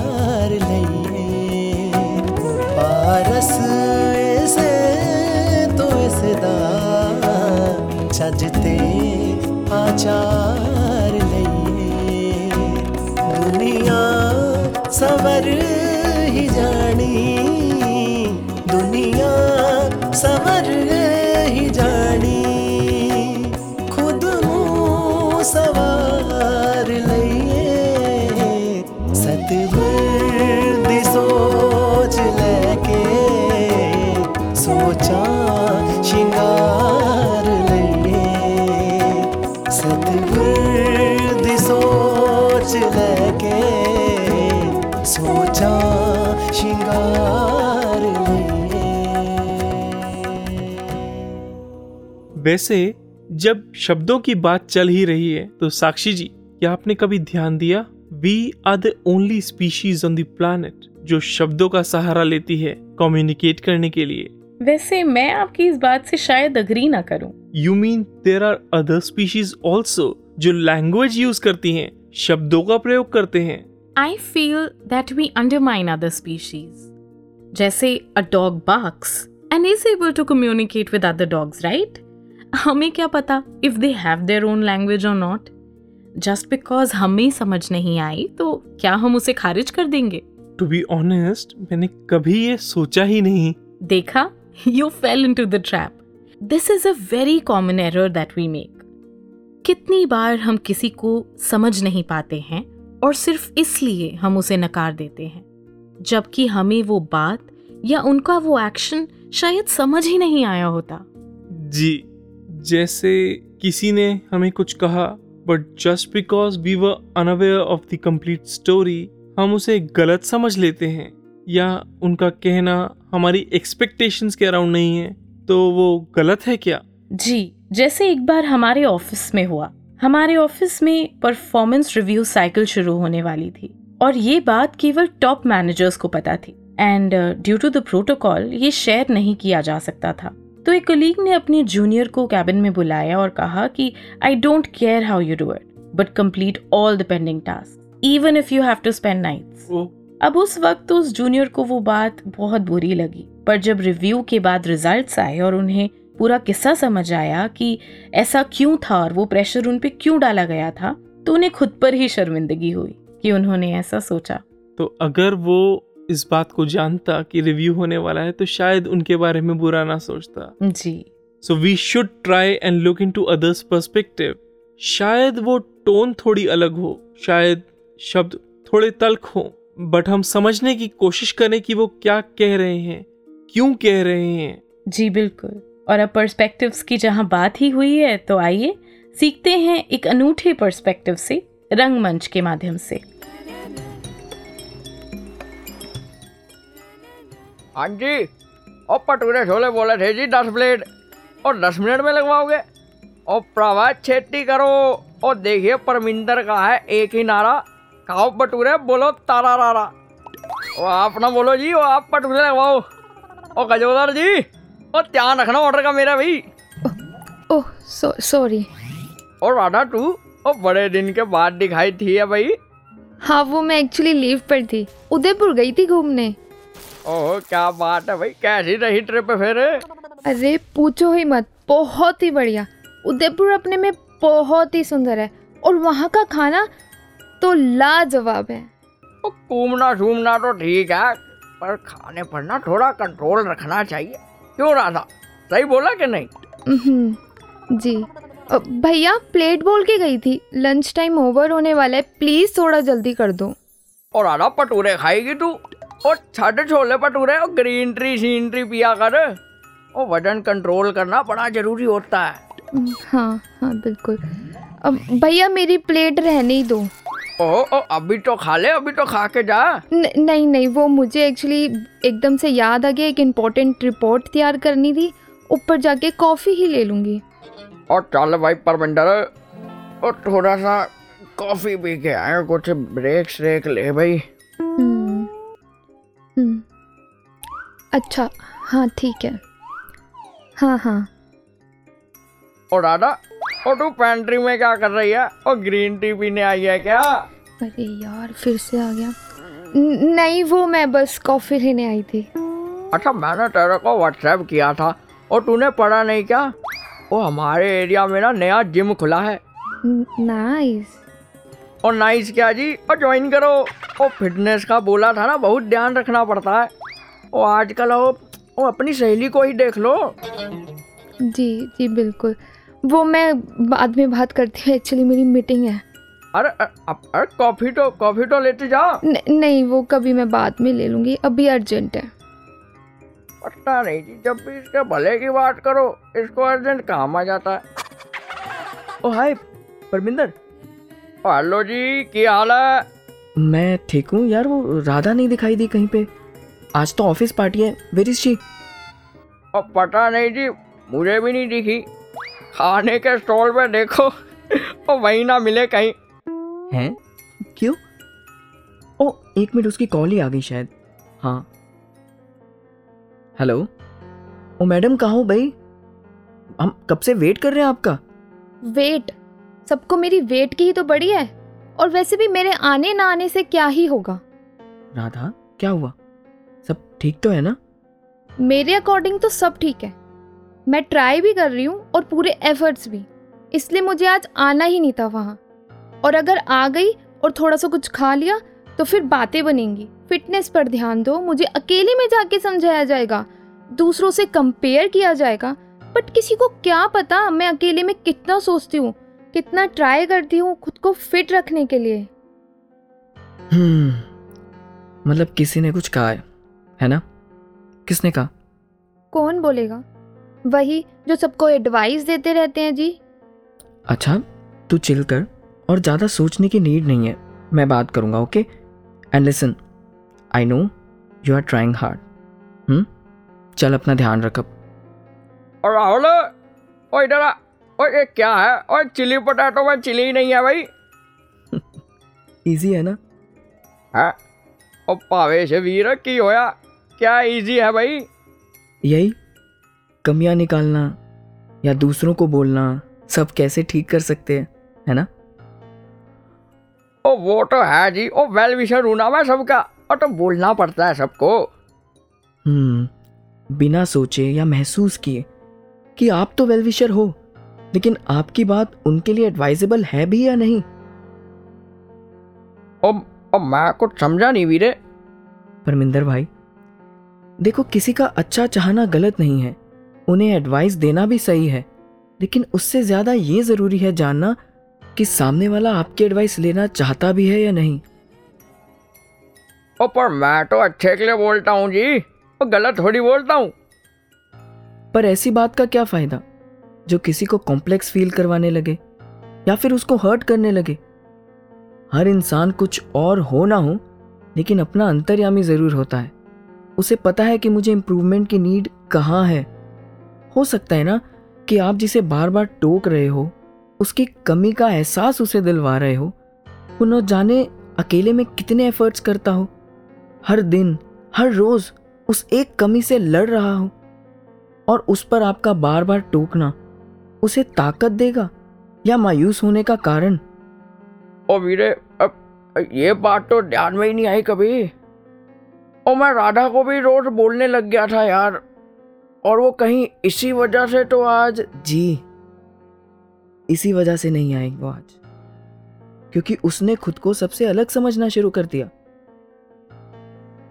[8.21, 8.75] अच्छा सजते
[9.75, 12.49] आचार लइए
[13.17, 14.01] दुनिया
[14.91, 15.47] सवर
[16.33, 17.15] ही जानी।
[18.71, 19.31] दुनिया
[20.13, 20.69] सवर
[52.41, 52.93] वैसे
[53.31, 57.57] जब शब्दों की बात चल ही रही है तो साक्षी जी क्या आपने कभी ध्यान
[57.57, 57.85] दिया?
[58.13, 60.73] We are the only species on the planet
[61.03, 64.29] जो शब्दों का सहारा लेती है कम्युनिकेट करने के लिए।
[64.61, 68.99] वैसे मैं आपकी इस बात से शायद अग्री ना करूँ। You mean there are other
[68.99, 73.65] species also जो लैंग्वेज यूज़ करती हैं शब्दों का प्रयोग करते हैं?
[73.99, 76.91] I feel that we undermine other species
[77.53, 79.19] जैसे a dog barks
[79.53, 81.99] and is able to communicate with other dogs, right?
[82.55, 85.49] हमें क्या पता if they have their own language or not?
[86.27, 90.21] Just because हमें समझ नहीं आई तो क्या हम उसे खारिज कर देंगे
[90.59, 94.29] टू बी ऑनेस्ट मैंने कभी ये सोचा ही नहीं देखा
[94.67, 95.91] you fell into the trap.
[96.41, 98.81] This is a very common error that we make.
[99.65, 102.63] कितनी बार हम किसी को समझ नहीं पाते हैं
[103.03, 105.43] और सिर्फ़ इसलिए हम उसे नकार देते हैं
[106.01, 107.39] जबकि हमें वो बात
[107.85, 111.05] या उनका वो एक्शन शायद समझ ही नहीं आया होता
[111.51, 112.03] जी
[112.61, 113.11] जैसे
[113.61, 115.05] किसी ने हमें कुछ कहा
[115.47, 119.09] but just because we were unaware of the complete story
[119.39, 121.11] हम उसे गलत समझ लेते हैं,
[121.47, 122.73] या उनका कहना
[123.13, 125.11] हमारी एक्सपेक्टेशंस के अराउंड नहीं है
[125.47, 126.81] तो वो गलत है क्या?
[127.11, 132.93] जी, जैसे एक बार हमारे ऑफ़िस में हुआ। हमारे ऑफ़िस में परफॉर्मेंस रिव्यू साइकिल शुरू
[132.93, 137.69] होने वाली थी, और ये बात केवल टॉप मैनेजर्स को पता थी। And due to
[137.69, 140.35] the protocol ये शेयर नहीं किया जा सकता था।
[140.65, 143.93] तो एक कलीग ने अपने जूनियर को कैबिन में बुलाया और कहा कि
[144.23, 148.53] I don't care how you do it but complete all the pending task even if
[148.53, 149.67] you have to spend nights
[150.21, 154.39] अब उस वक्त उस जूनियर को वो बात बहुत बुरी लगी पर जब रिव्यू के
[154.39, 155.89] बाद रिजल्ट्स आए और उन्हें
[156.19, 157.79] पूरा किस्सा समझ आया कि
[158.13, 160.95] ऐसा क्यों था और वो प्रेशर उन पे क्यों डाला गया था
[161.27, 164.41] तो उन्हें खुद पर ही शर्मिंदगी हुई कि उन्होंने ऐसा सोचा।
[164.77, 169.15] तो अगर वो इस बात को जानता कि रिव्यू होने वाला है तो शायद उनके
[169.15, 170.93] बारे में बुरा ना सोचता। जी।
[171.43, 174.35] So we should try and look into others perspective
[174.79, 177.61] शायद वो टोन थोड़ी अलग हो शायद
[178.01, 179.43] शब्द थोड़े तल्ख हो
[179.79, 183.05] बट हम समझने की कोशिश करें कि वो क्या कह रहे हैं
[183.53, 188.15] क्यों कह रहे हैं। जी बिल्कुल। और अब पर्सपेक्टिव्स की जहाँ बात ही हुई है
[188.17, 188.75] तो आइए
[189.15, 191.41] सीखते हैं एक अनूठे पर्सपेक्टिव से
[191.73, 192.99] रंगमंच के माध्यम से।
[197.77, 198.23] हाँ जी।
[198.89, 200.83] और पटूरे छोले बोले थे जी दस प्लेट।
[201.45, 202.59] और दस मिनट में लगवाओगे।
[203.27, 207.59] और प्रभात छेटी करो। और देखिए परमिंदर का है एक ही नारा।
[208.07, 209.83] खाओ पटूरे बोलो तारा रारा।
[210.79, 212.81] और आप ना बोलो जी और आप पटूरे लगवाओ।
[213.57, 214.41] और गजोदर जी
[214.95, 216.43] और ध्यान रखना ऑर्डर का मेरा भाई।
[217.51, 217.63] ओह
[218.21, 218.65] सॉरी
[219.43, 222.51] और राधा तू और बड़े दिन के बाद दिखाई थी है भाई।
[223.19, 226.35] हाँ वो मैं एक्चुअली लीव पर थी। उदयपुर गई थी घूमने।
[227.07, 228.29] ओह क्या बात है भाई?
[228.29, 229.57] कैसी रही ट्रिप फिर?
[230.25, 232.65] अरे पूछो ही मत। बहुत ही बढ़िया।
[233.05, 233.91] उदयपुर अपने में
[234.21, 235.29] बहुत ही सुंदर है।
[235.63, 236.67] और वहाँ का खाना
[237.41, 238.61] तो लाजवाब है।
[239.25, 241.13] घूमना घूमना तो ठीक है
[241.61, 244.15] पर खाने पर ना थोड़ा कंट्रोल रखना चाहिए।
[244.55, 245.07] क्यों राधा?
[245.45, 246.27] सही बोला कि नहीं?
[246.77, 247.15] हम्म,
[247.77, 247.95] जी।
[248.81, 253.13] भैया प्लेट बोल के गई थी। लंच टाइम ओवर होने वाला है। प्लीज़ थोड़ा जल्दी
[253.13, 253.53] कर दो।
[254.13, 255.57] और राधा पटूरे खाएगी तू?
[256.05, 259.17] और छठ छोले पटूरे और ग्रीन ट्री सीन ट्री पिया कर।
[259.95, 262.49] और वज़न कंट्रोल करना बड़ा ज़रूरी होता है।
[263.07, 264.17] हाँ हाँ बिल्कुल।
[264.83, 266.79] अब भैया मेरी प्लेट रहने ही दो।
[267.41, 269.61] ओ, ओ अभी तो खा ले अभी तो खा के जा।
[269.93, 271.63] न, नहीं नहीं वो मुझे एक्चुअली
[272.05, 275.11] एकदम से याद आ गया एक इम्पोर्टेंट रिपोर्ट तैयार करनी थी।
[275.51, 277.21] ऊपर जाके कॉफ़ी ही ले लूँगी।
[277.89, 279.07] और चल भाई परमिंदर
[280.03, 280.83] और थोड़ा सा
[281.37, 284.21] कॉफ़ी पी के आए कुछ ब्रेक श्रेक ले भाई।
[284.59, 285.10] हम्म,
[287.93, 288.29] अच्छा
[288.65, 289.39] हाँ ठीक है।
[290.57, 291.07] हाँ हाँ।
[292.73, 293.17] और राधा
[293.67, 295.29] और तू पेंट्री में क्या कर रही है?
[295.47, 297.01] और ग्रीन टी पीने आई है क्या?
[297.61, 299.13] अरे यार फिर से आ गया।
[299.75, 302.21] न- नहीं वो मैं बस कॉफ़ी लेने आई थी।
[302.93, 304.99] अच्छा मैंने तेरे को व्हाट्सएप किया था।
[305.31, 306.53] और तूने पढ़ा नहीं क्या?
[307.11, 309.39] वो हमारे एरिया में ना नया जिम खुला है।
[310.19, 311.00] नाइस
[311.85, 313.49] और नाइस क्या जी और ज्वाइन करो।
[314.01, 316.67] और फिटनेस का बोला था ना बहुत ध्यान रखना पड़ता है।
[317.33, 318.11] और आजकल वो
[318.59, 320.15] वो अपनी सहेली को ही देख लो।
[321.21, 322.35] जी जी बिल्कुल।
[322.85, 325.81] वो मैं बाद में बात करती हूँ एक्चुअली मेरी मीटिंग है।
[326.35, 330.55] अरे अरे अरे कॉफ़ी तो कॉफ़ी तो लेते जाओ न, नहीं वो कभी मैं बाद
[330.61, 332.03] में ले लूँगी अभी अर्जेंट है।
[333.43, 335.85] पता नहीं जी जब भी इसके भले की बात करो
[336.17, 337.61] इसको अर्जेंट काम आ जाता है।
[339.05, 339.33] ओ हाय
[339.91, 340.29] परमिंदर ओ,
[341.25, 342.81] हेलो जी क्या हाल है?
[343.37, 346.05] मैं ठीक हूँ यार वो राधा नहीं दिखाई दी कहीं पे।
[346.75, 348.33] आज तो ऑफ़िस पार्टी है। वेर इज़ शी
[349.55, 350.47] और पता नहीं जी
[350.91, 351.79] मुझे भी नहीं दिखी।
[352.55, 355.93] खाने के स्टॉल पे देखो और वहीं ना मिले कहीं।
[356.73, 356.95] हैं?
[357.57, 357.75] क्यों?
[358.99, 360.67] ओ एक मिनट उसकी कॉल ही आ गई शायद।
[361.23, 361.47] हाँ।
[363.39, 363.61] हेलो
[364.61, 365.53] ओ मैडम कहाँ हो भाई?
[366.61, 367.97] हम कब से वेट कर रहे हैं आपका?
[368.63, 369.11] वेट
[369.71, 371.23] सबको मेरी वेट की ही तो बड़ी है
[371.79, 374.19] और वैसे भी मेरे आने ना आने से क्या ही होगा?
[374.95, 375.91] राधा क्या हुआ?
[376.67, 377.55] सब ठीक तो है ना?
[378.29, 379.93] मेरे अकॉर्डिंग तो सब ठीक है।
[380.67, 383.01] मैं ट्राई भी कर रही हूँ और पूरे एफर्ट्स भी
[383.53, 385.37] इसलिए मुझे आज आना ही नहीं था वहाँ।
[386.05, 386.91] और अगर आ गई
[387.23, 388.39] और थोड़ा सा कुछ खा लिया
[388.77, 393.25] तो फिर बातें बनेंगी। फिटनेस पर ध्यान दो मुझे अकेले में जाके समझाया जाएगा।
[393.73, 395.55] दूसरों से कंपेयर किया जाएगा
[395.95, 398.93] बट किसी को क्या पता मैं अकेले में कितना सोचती हूँ।
[399.33, 402.07] कितना ट्राई करती हूँ खुद को फिट रखने के लिए।
[403.51, 406.23] हम्म मतलब किसी ने कुछ कहा है
[406.79, 407.01] है ना?
[407.87, 408.27] किसने कहा?
[409.13, 409.83] कौन बोलेगा?
[410.45, 412.89] वही जो सबको एडवाइस देते रहते हैं जी।
[413.85, 414.17] अच्छा
[414.69, 415.25] तू चिल कर
[415.69, 417.15] और ज़्यादा सोचने की नीड नहीं है।
[417.53, 418.45] मैं बात करूँगा okay
[419.15, 419.55] and listen
[420.31, 420.57] I know
[421.27, 421.99] you are trying hard
[422.69, 422.85] hmm
[423.57, 424.45] चल अपना ध्यान रख अब।
[425.63, 427.31] और राहुल ओ इधर आ
[427.81, 428.57] ओ ये क्या है?
[428.59, 430.65] और चिली पोटैटो में चिली ही नहीं है भाई।
[432.45, 432.97] इजी है ना?
[433.93, 434.11] है।
[434.87, 436.49] और पावे से वीर की होया?
[437.01, 437.99] क्या इजी है भाई?
[438.83, 439.11] यही
[440.05, 440.83] कमियाँ निकालना
[441.65, 444.47] या दूसरों को बोलना सब कैसे ठीक कर सकते हैं
[444.87, 445.05] है ना?
[447.05, 449.59] ओ वो तो है जी ओ वेल विशर हूँ ना मैं सबका
[449.91, 451.41] और तो बोलना पड़ता है सबको।
[452.45, 455.25] हम्म बिना सोचे या महसूस किए
[455.97, 457.13] कि आप तो वेल विशर हो।
[457.73, 460.61] लेकिन आपकी बात उनके लिए एडवाइजेबल है भी या नहीं?
[462.83, 462.91] ओ,
[463.35, 464.75] ओ मैं कुछ समझा नहीं वीरे।
[465.65, 466.27] परमिंदर भाई
[467.41, 469.55] देखो किसी का अच्छा चाहना गलत नहीं है।
[470.07, 471.65] उन्हें एडवाइस देना भी सही है।
[472.21, 474.35] लेकिन उससे ज़्यादा ये ज़रूरी है जानना
[474.97, 477.79] कि सामने वाला आपकी एडवाइस लेना चाहता भी है या नहीं।
[479.79, 483.51] ओ पर मैं तो अच्छे के लिए बोलता हूँ जी। और गलत थोड़ी बोलता हूँ।
[484.93, 486.21] पर ऐसी बात का क्या फ़ायदा?
[486.87, 488.77] जो किसी को कॉम्प्लेक्स फील करवाने लगे,
[489.47, 490.77] या फिर उसको हर्ट करने लगे।
[491.93, 493.77] हर इंसान कुछ और हो ना हो,
[494.37, 496.11] लेकिन अपना अंतर्यामी ज़रूर होता है।
[496.77, 499.45] उसे पता है कि मुझे इम्प्रूवमेंट की नीड कहाँ है।
[500.35, 500.99] हो सकता है ना
[501.47, 503.29] कि आप जिसे बार बार टोक रहे हो,
[503.79, 506.05] उसकी कमी का एहसास उसे दिलवा रहे हो।
[506.71, 507.43] वो न जाने
[507.79, 509.47] अकेले में कितने एफर्ट्स करता हो।
[510.27, 510.77] हर दिन,
[511.15, 511.71] हर रोज़
[512.09, 513.69] उस एक कमी से लड़ रहा हो,
[514.67, 516.51] और उस पर आपका बार बार टोकना
[517.23, 518.29] उसे ताकत देगा
[518.85, 520.17] या मायूस होने का कारण?
[521.29, 521.69] ओ वीरे
[522.01, 522.15] अब
[522.71, 524.63] ये बात तो ध्यान में ही नहीं आई कभी।
[525.87, 528.41] और मैं राधा को भी रोज बोलने लग गया था यार
[529.25, 531.99] और वो कहीं इसी वजह से तो आज जी।
[533.49, 534.95] इसी वजह से नहीं आई वो आज।
[536.13, 538.69] क्योंकि उसने खुद को सबसे अलग समझना शुरू कर दिया।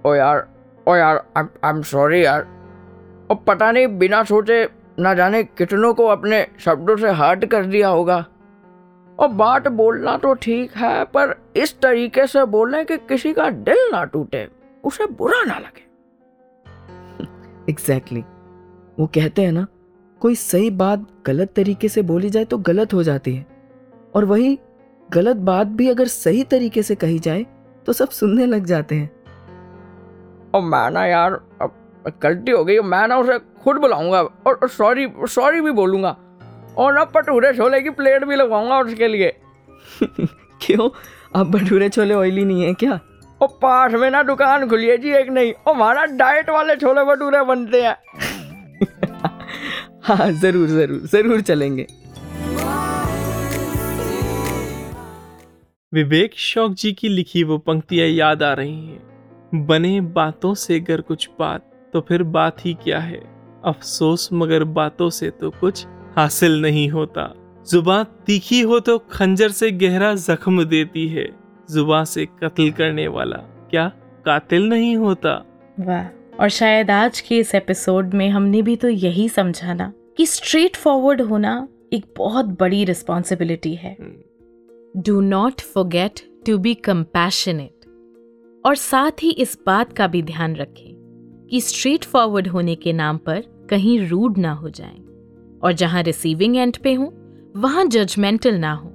[0.06, 0.46] ओ यार
[0.88, 2.46] ओ यार आई एम सॉरी यार।
[3.30, 4.64] और पता नहीं बिना सोचे
[4.98, 8.24] ना जाने कितनों को अपने शब्दों से हर्ट कर दिया होगा।
[9.18, 13.88] और बात बोलना तो ठीक है पर इस तरीके से बोलें कि किसी का दिल
[13.92, 14.48] ना टूटे
[14.84, 15.88] उसे बुरा ना लगे।
[17.72, 19.00] Exactly exactly.
[19.00, 19.66] वो कहते हैं ना
[20.20, 23.46] कोई सही बात गलत तरीके से बोली जाए तो गलत हो जाती है।
[24.14, 24.58] और वही
[25.10, 27.46] गलत बात भी अगर सही तरीके से कही जाए
[27.86, 29.10] तो सब सुनने लग जाते हैं।
[30.54, 31.32] और मैं ना यार
[31.62, 31.79] अब
[32.22, 36.16] गलती हो गई मैं ना उसे खुद बुलाऊँगा और सॉरी सॉरी भी बोलूँगा।
[36.78, 39.30] और ना भटूरे छोले की प्लेट भी लगवाऊँगा उसके लिए।
[40.62, 40.88] क्यों?
[41.36, 42.98] अब भटूरे छोले ऑयली नहीं है क्या?
[43.40, 47.04] और पास में ना दुकान खुली है जी एक नहीं और हमारा डाइट वाले छोले
[47.04, 47.96] भटूरे बनते हैं।
[50.02, 51.86] हाँ ज़रूर ज़रूर ज़रूर चलेंगे।
[55.92, 61.00] विवेक शौक जी की लिखी वो पंक्तियाँ याद आ रही हैं। बने बातों से अगर
[61.00, 63.20] कुछ बात तो फिर बात ही क्या है?
[63.64, 65.84] अफसोस मगर बातों से तो कुछ
[66.16, 67.32] हासिल नहीं होता।
[67.70, 71.28] जुबा तीखी हो तो खंजर से गहरा जख्म देती है।
[71.70, 73.36] जुबा से कत्ल करने वाला
[73.70, 73.88] क्या
[74.24, 75.34] कातिल नहीं होता?
[75.80, 76.06] वाह
[76.40, 80.76] और शायद आज के इस एपिसोड में हमने भी तो यही समझा ना कि स्ट्रेट
[80.76, 83.96] फॉरवर्ड होना एक बहुत बड़ी रिस्पॉन्सिबिलिटी है।
[84.96, 87.86] Do not forget to be compassionate
[88.66, 90.89] और साथ ही इस बात का भी ध्यान रखें।
[91.50, 95.04] कि स्ट्रेट फॉरवर्ड होने के नाम पर कहीं रूड ना हो जाएँ।
[95.62, 97.14] और जहाँ रिसीविंग एंड पे हो,
[97.56, 98.92] वहाँ जजमेंटल ना हो।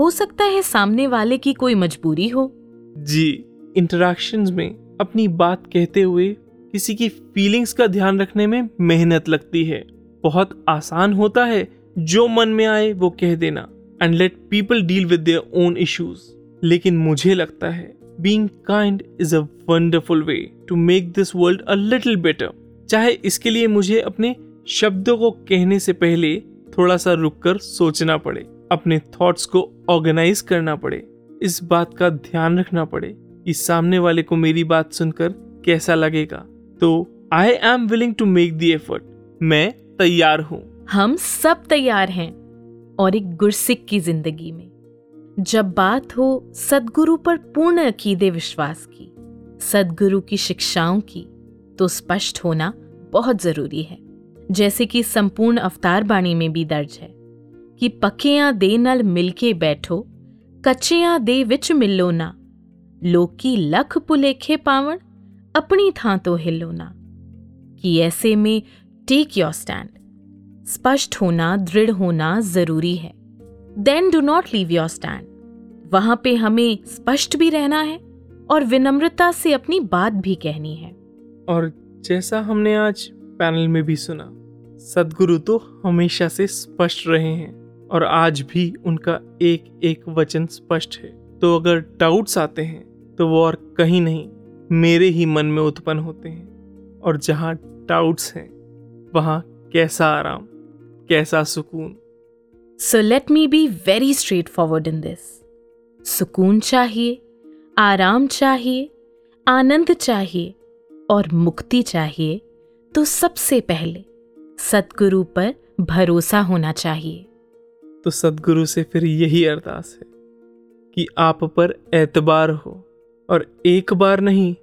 [0.00, 2.52] हो सकता है सामने वाले की कोई मजबूरी हो।
[2.98, 3.44] जी
[3.76, 6.36] इंटरेक्शंस में अपनी बात कहते हुए
[6.72, 9.86] किसी की फीलिंग्स का ध्यान रखने में मेहनत लगती है।
[10.22, 11.68] बहुत आसान होता है
[11.98, 13.68] जो मन में आए वो कह देना।
[14.02, 16.20] And let people deal with their own issues
[16.66, 20.36] लेकिन मुझे लगता है being kind is a wonderful way
[20.68, 22.50] to make this world a little better
[22.88, 24.34] चाहे इसके लिए मुझे अपने
[24.70, 26.36] शब्दों को कहने से पहले
[26.78, 28.40] थोड़ा सा रुककर सोचना पड़े,
[28.72, 29.60] अपने थॉट्स को
[29.90, 31.02] ऑर्गेनाइज करना पड़े,
[31.42, 35.34] इस बात का ध्यान रखना पड़े कि सामने वाले को मेरी बात सुनकर
[35.64, 36.44] कैसा लगेगा।
[36.80, 36.90] तो
[37.32, 39.02] I am willing to make the effort
[39.42, 42.30] मैं तैयार हूँ। हम सब तैयार हैं
[42.98, 44.63] और एक गुरसिक की ज़िंदगी में।
[45.40, 49.14] जब बात हो सदगुरु पर पूर्ण अकीदे विश्वास की,
[49.60, 51.26] सदगुरु की शिक्षाओं की
[51.78, 52.72] तो स्पष्ट होना
[53.12, 53.98] बहुत ज़रूरी है।
[54.50, 57.14] जैसे कि संपूर्ण अवतार बाणी में भी दर्ज है
[57.78, 60.06] कि पक्कियाँ दे नल मिलके बैठो
[60.64, 62.36] कच्चियाँ दे विच मिलो ना।
[63.04, 64.98] लोकी लख पुलेखे पावण
[65.56, 66.94] अपनी थां तो हिलो ना।
[67.82, 68.62] कि ऐसे में
[69.08, 69.88] टेक योर स्टैंड।
[70.66, 73.23] स्पष्ट होना, दृढ़ होना ज़रूरी है।
[73.78, 77.98] Then do not leave your stand वहाँ पे हमें स्पष्ट भी रहना है
[78.50, 80.90] और विनम्रता से अपनी बात भी कहनी है।
[81.48, 81.72] और
[82.04, 83.02] जैसा हमने आज
[83.38, 84.24] पैनल में भी सुना,
[84.78, 90.98] सदगुरु तो हमेशा से स्पष्ट रहे हैं और आज भी उनका एक एक वचन स्पष्ट
[91.02, 94.28] है। तो अगर डाउट्स आते हैं तो वो और कहीं नहीं,
[94.72, 97.54] मेरे ही मन में उत्पन्न होते हैं। और जहाँ
[97.88, 98.48] डाउट्स हैं,
[99.14, 100.46] वहाँ कैसा आराम,
[101.08, 101.96] कैसा सुकून
[102.80, 104.14] so let me be very
[104.48, 105.18] straightforward in this
[106.04, 107.18] सुकून चाहिए
[107.78, 108.90] आराम चाहिए
[109.48, 110.54] आनंद चाहिए
[111.10, 112.40] और मुक्ति चाहिए
[112.94, 114.04] तो सबसे पहले
[114.58, 117.26] सतगुरु पर भरोसा होना चाहिए।
[118.04, 120.06] तो सदगुरु से फिर यही अरदास है
[120.94, 122.82] कि आप पर एतबार हो
[123.28, 124.54] और एक बार नहीं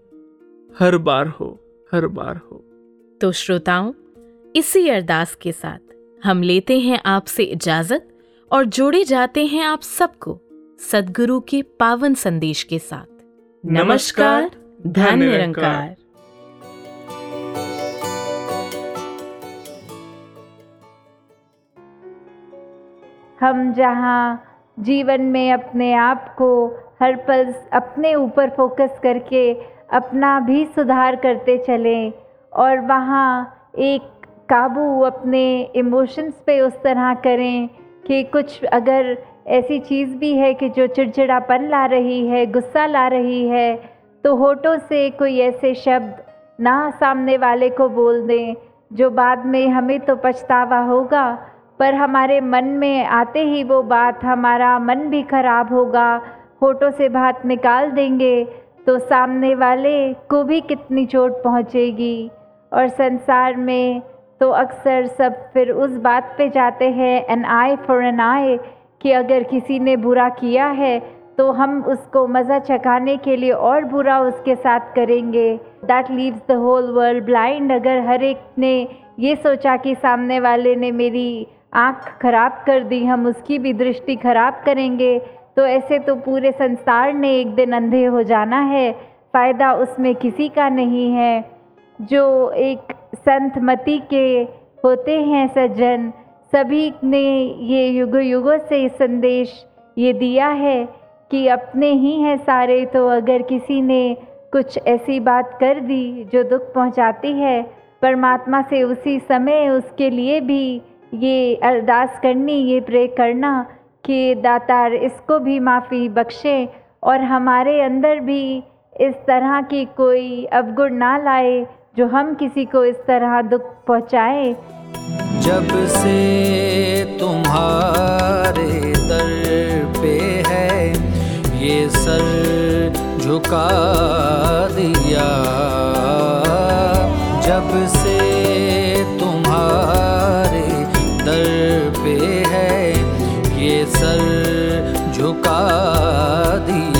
[0.79, 1.59] हर बार हो
[1.91, 2.63] हर बार हो।
[3.21, 3.93] तो श्रोताओं
[4.55, 5.90] इसी अरदास के साथ
[6.23, 8.07] हम लेते हैं आपसे इजाज़त
[8.51, 10.39] और जोड़े जाते हैं आप सबको
[10.91, 13.05] सदगुरु के पावन संदेश के साथ।
[13.65, 14.51] नमस्कार,
[14.87, 15.95] धन निरंकार।
[23.39, 24.43] हम जहाँ
[24.79, 26.67] जीवन में अपने आप को
[27.01, 29.53] हर पल अपने ऊपर फोकस करके
[29.93, 32.13] अपना भी सुधार करते चलें
[32.53, 34.20] और वहाँ एक
[34.51, 35.43] काबू अपने
[35.75, 37.67] इमोशंस पे उस तरह करें
[38.07, 43.07] कि कुछ अगर ऐसी चीज़ भी है कि जो चिड़चिड़ापन ला रही है, गुस्सा ला
[43.07, 43.75] रही है
[44.23, 46.15] तो होठों से कोई ऐसे शब्द
[46.59, 48.55] ना सामने वाले को बोल दें,
[48.93, 51.23] जो बाद में हमें तो पछतावा होगा,
[51.79, 56.21] पर हमारे मन में आते ही वो बात, हमारा मन भी खराब होगा,
[56.61, 58.43] होठों से बात निकाल देंगे
[58.87, 62.31] तो सामने वाले को भी कितनी चोट पहुंचेगी।
[62.71, 64.01] और संसार में
[64.41, 68.57] तो अक्सर सब फिर उस बात पे जाते हैं an eye for an eye
[69.01, 70.99] कि अगर किसी ने बुरा किया है
[71.37, 75.53] तो हम उसको मज़ा चखाने के लिए और बुरा उसके साथ करेंगे।
[75.85, 78.73] That leaves the whole world blind अगर हर एक ने
[79.19, 84.15] ये सोचा कि सामने वाले ने मेरी आँख खराब कर दी, हम उसकी भी दृष्टि
[84.15, 85.17] खराब करेंगे
[85.55, 88.91] तो ऐसे तो पूरे संसार ने एक दिन अंधे हो जाना है।
[89.33, 91.43] फ़ायदा उसमें किसी का नहीं है।
[91.99, 94.25] जो एक संत मति के
[94.85, 96.11] होते हैं सज्जन।
[96.53, 97.23] सभी ने
[97.65, 99.53] ये युग युगों से संदेश
[99.97, 100.83] ये दिया है
[101.31, 104.17] कि अपने ही हैं सारे। तो अगर किसी ने
[104.51, 107.61] कुछ ऐसी बात कर दी जो दुख पहुंचाती है,
[108.01, 110.81] परमात्मा से उसी समय उसके लिए भी
[111.13, 113.65] ये अरदास करनी, ये प्रे करना
[114.05, 116.67] कि दातार इसको भी माफ़ी बख्शे
[117.03, 118.63] और हमारे अंदर भी
[118.99, 121.65] इस तरह की कोई अवगुण ना लाए।
[121.97, 124.55] जो हम किसी को इस तरह दुख पहुँचाए।
[125.43, 126.13] जब से
[127.19, 129.31] तुम्हारे दर
[129.97, 130.13] पे
[130.47, 130.87] है,
[131.63, 133.67] ये सर झुका
[134.71, 135.27] दिया।
[137.47, 138.17] जब से
[139.19, 140.67] तुम्हारे
[141.25, 141.45] दर
[141.97, 142.15] पे
[142.47, 142.91] है,
[143.65, 144.23] ये सर
[145.13, 145.61] झुका
[146.57, 146.90] दिया।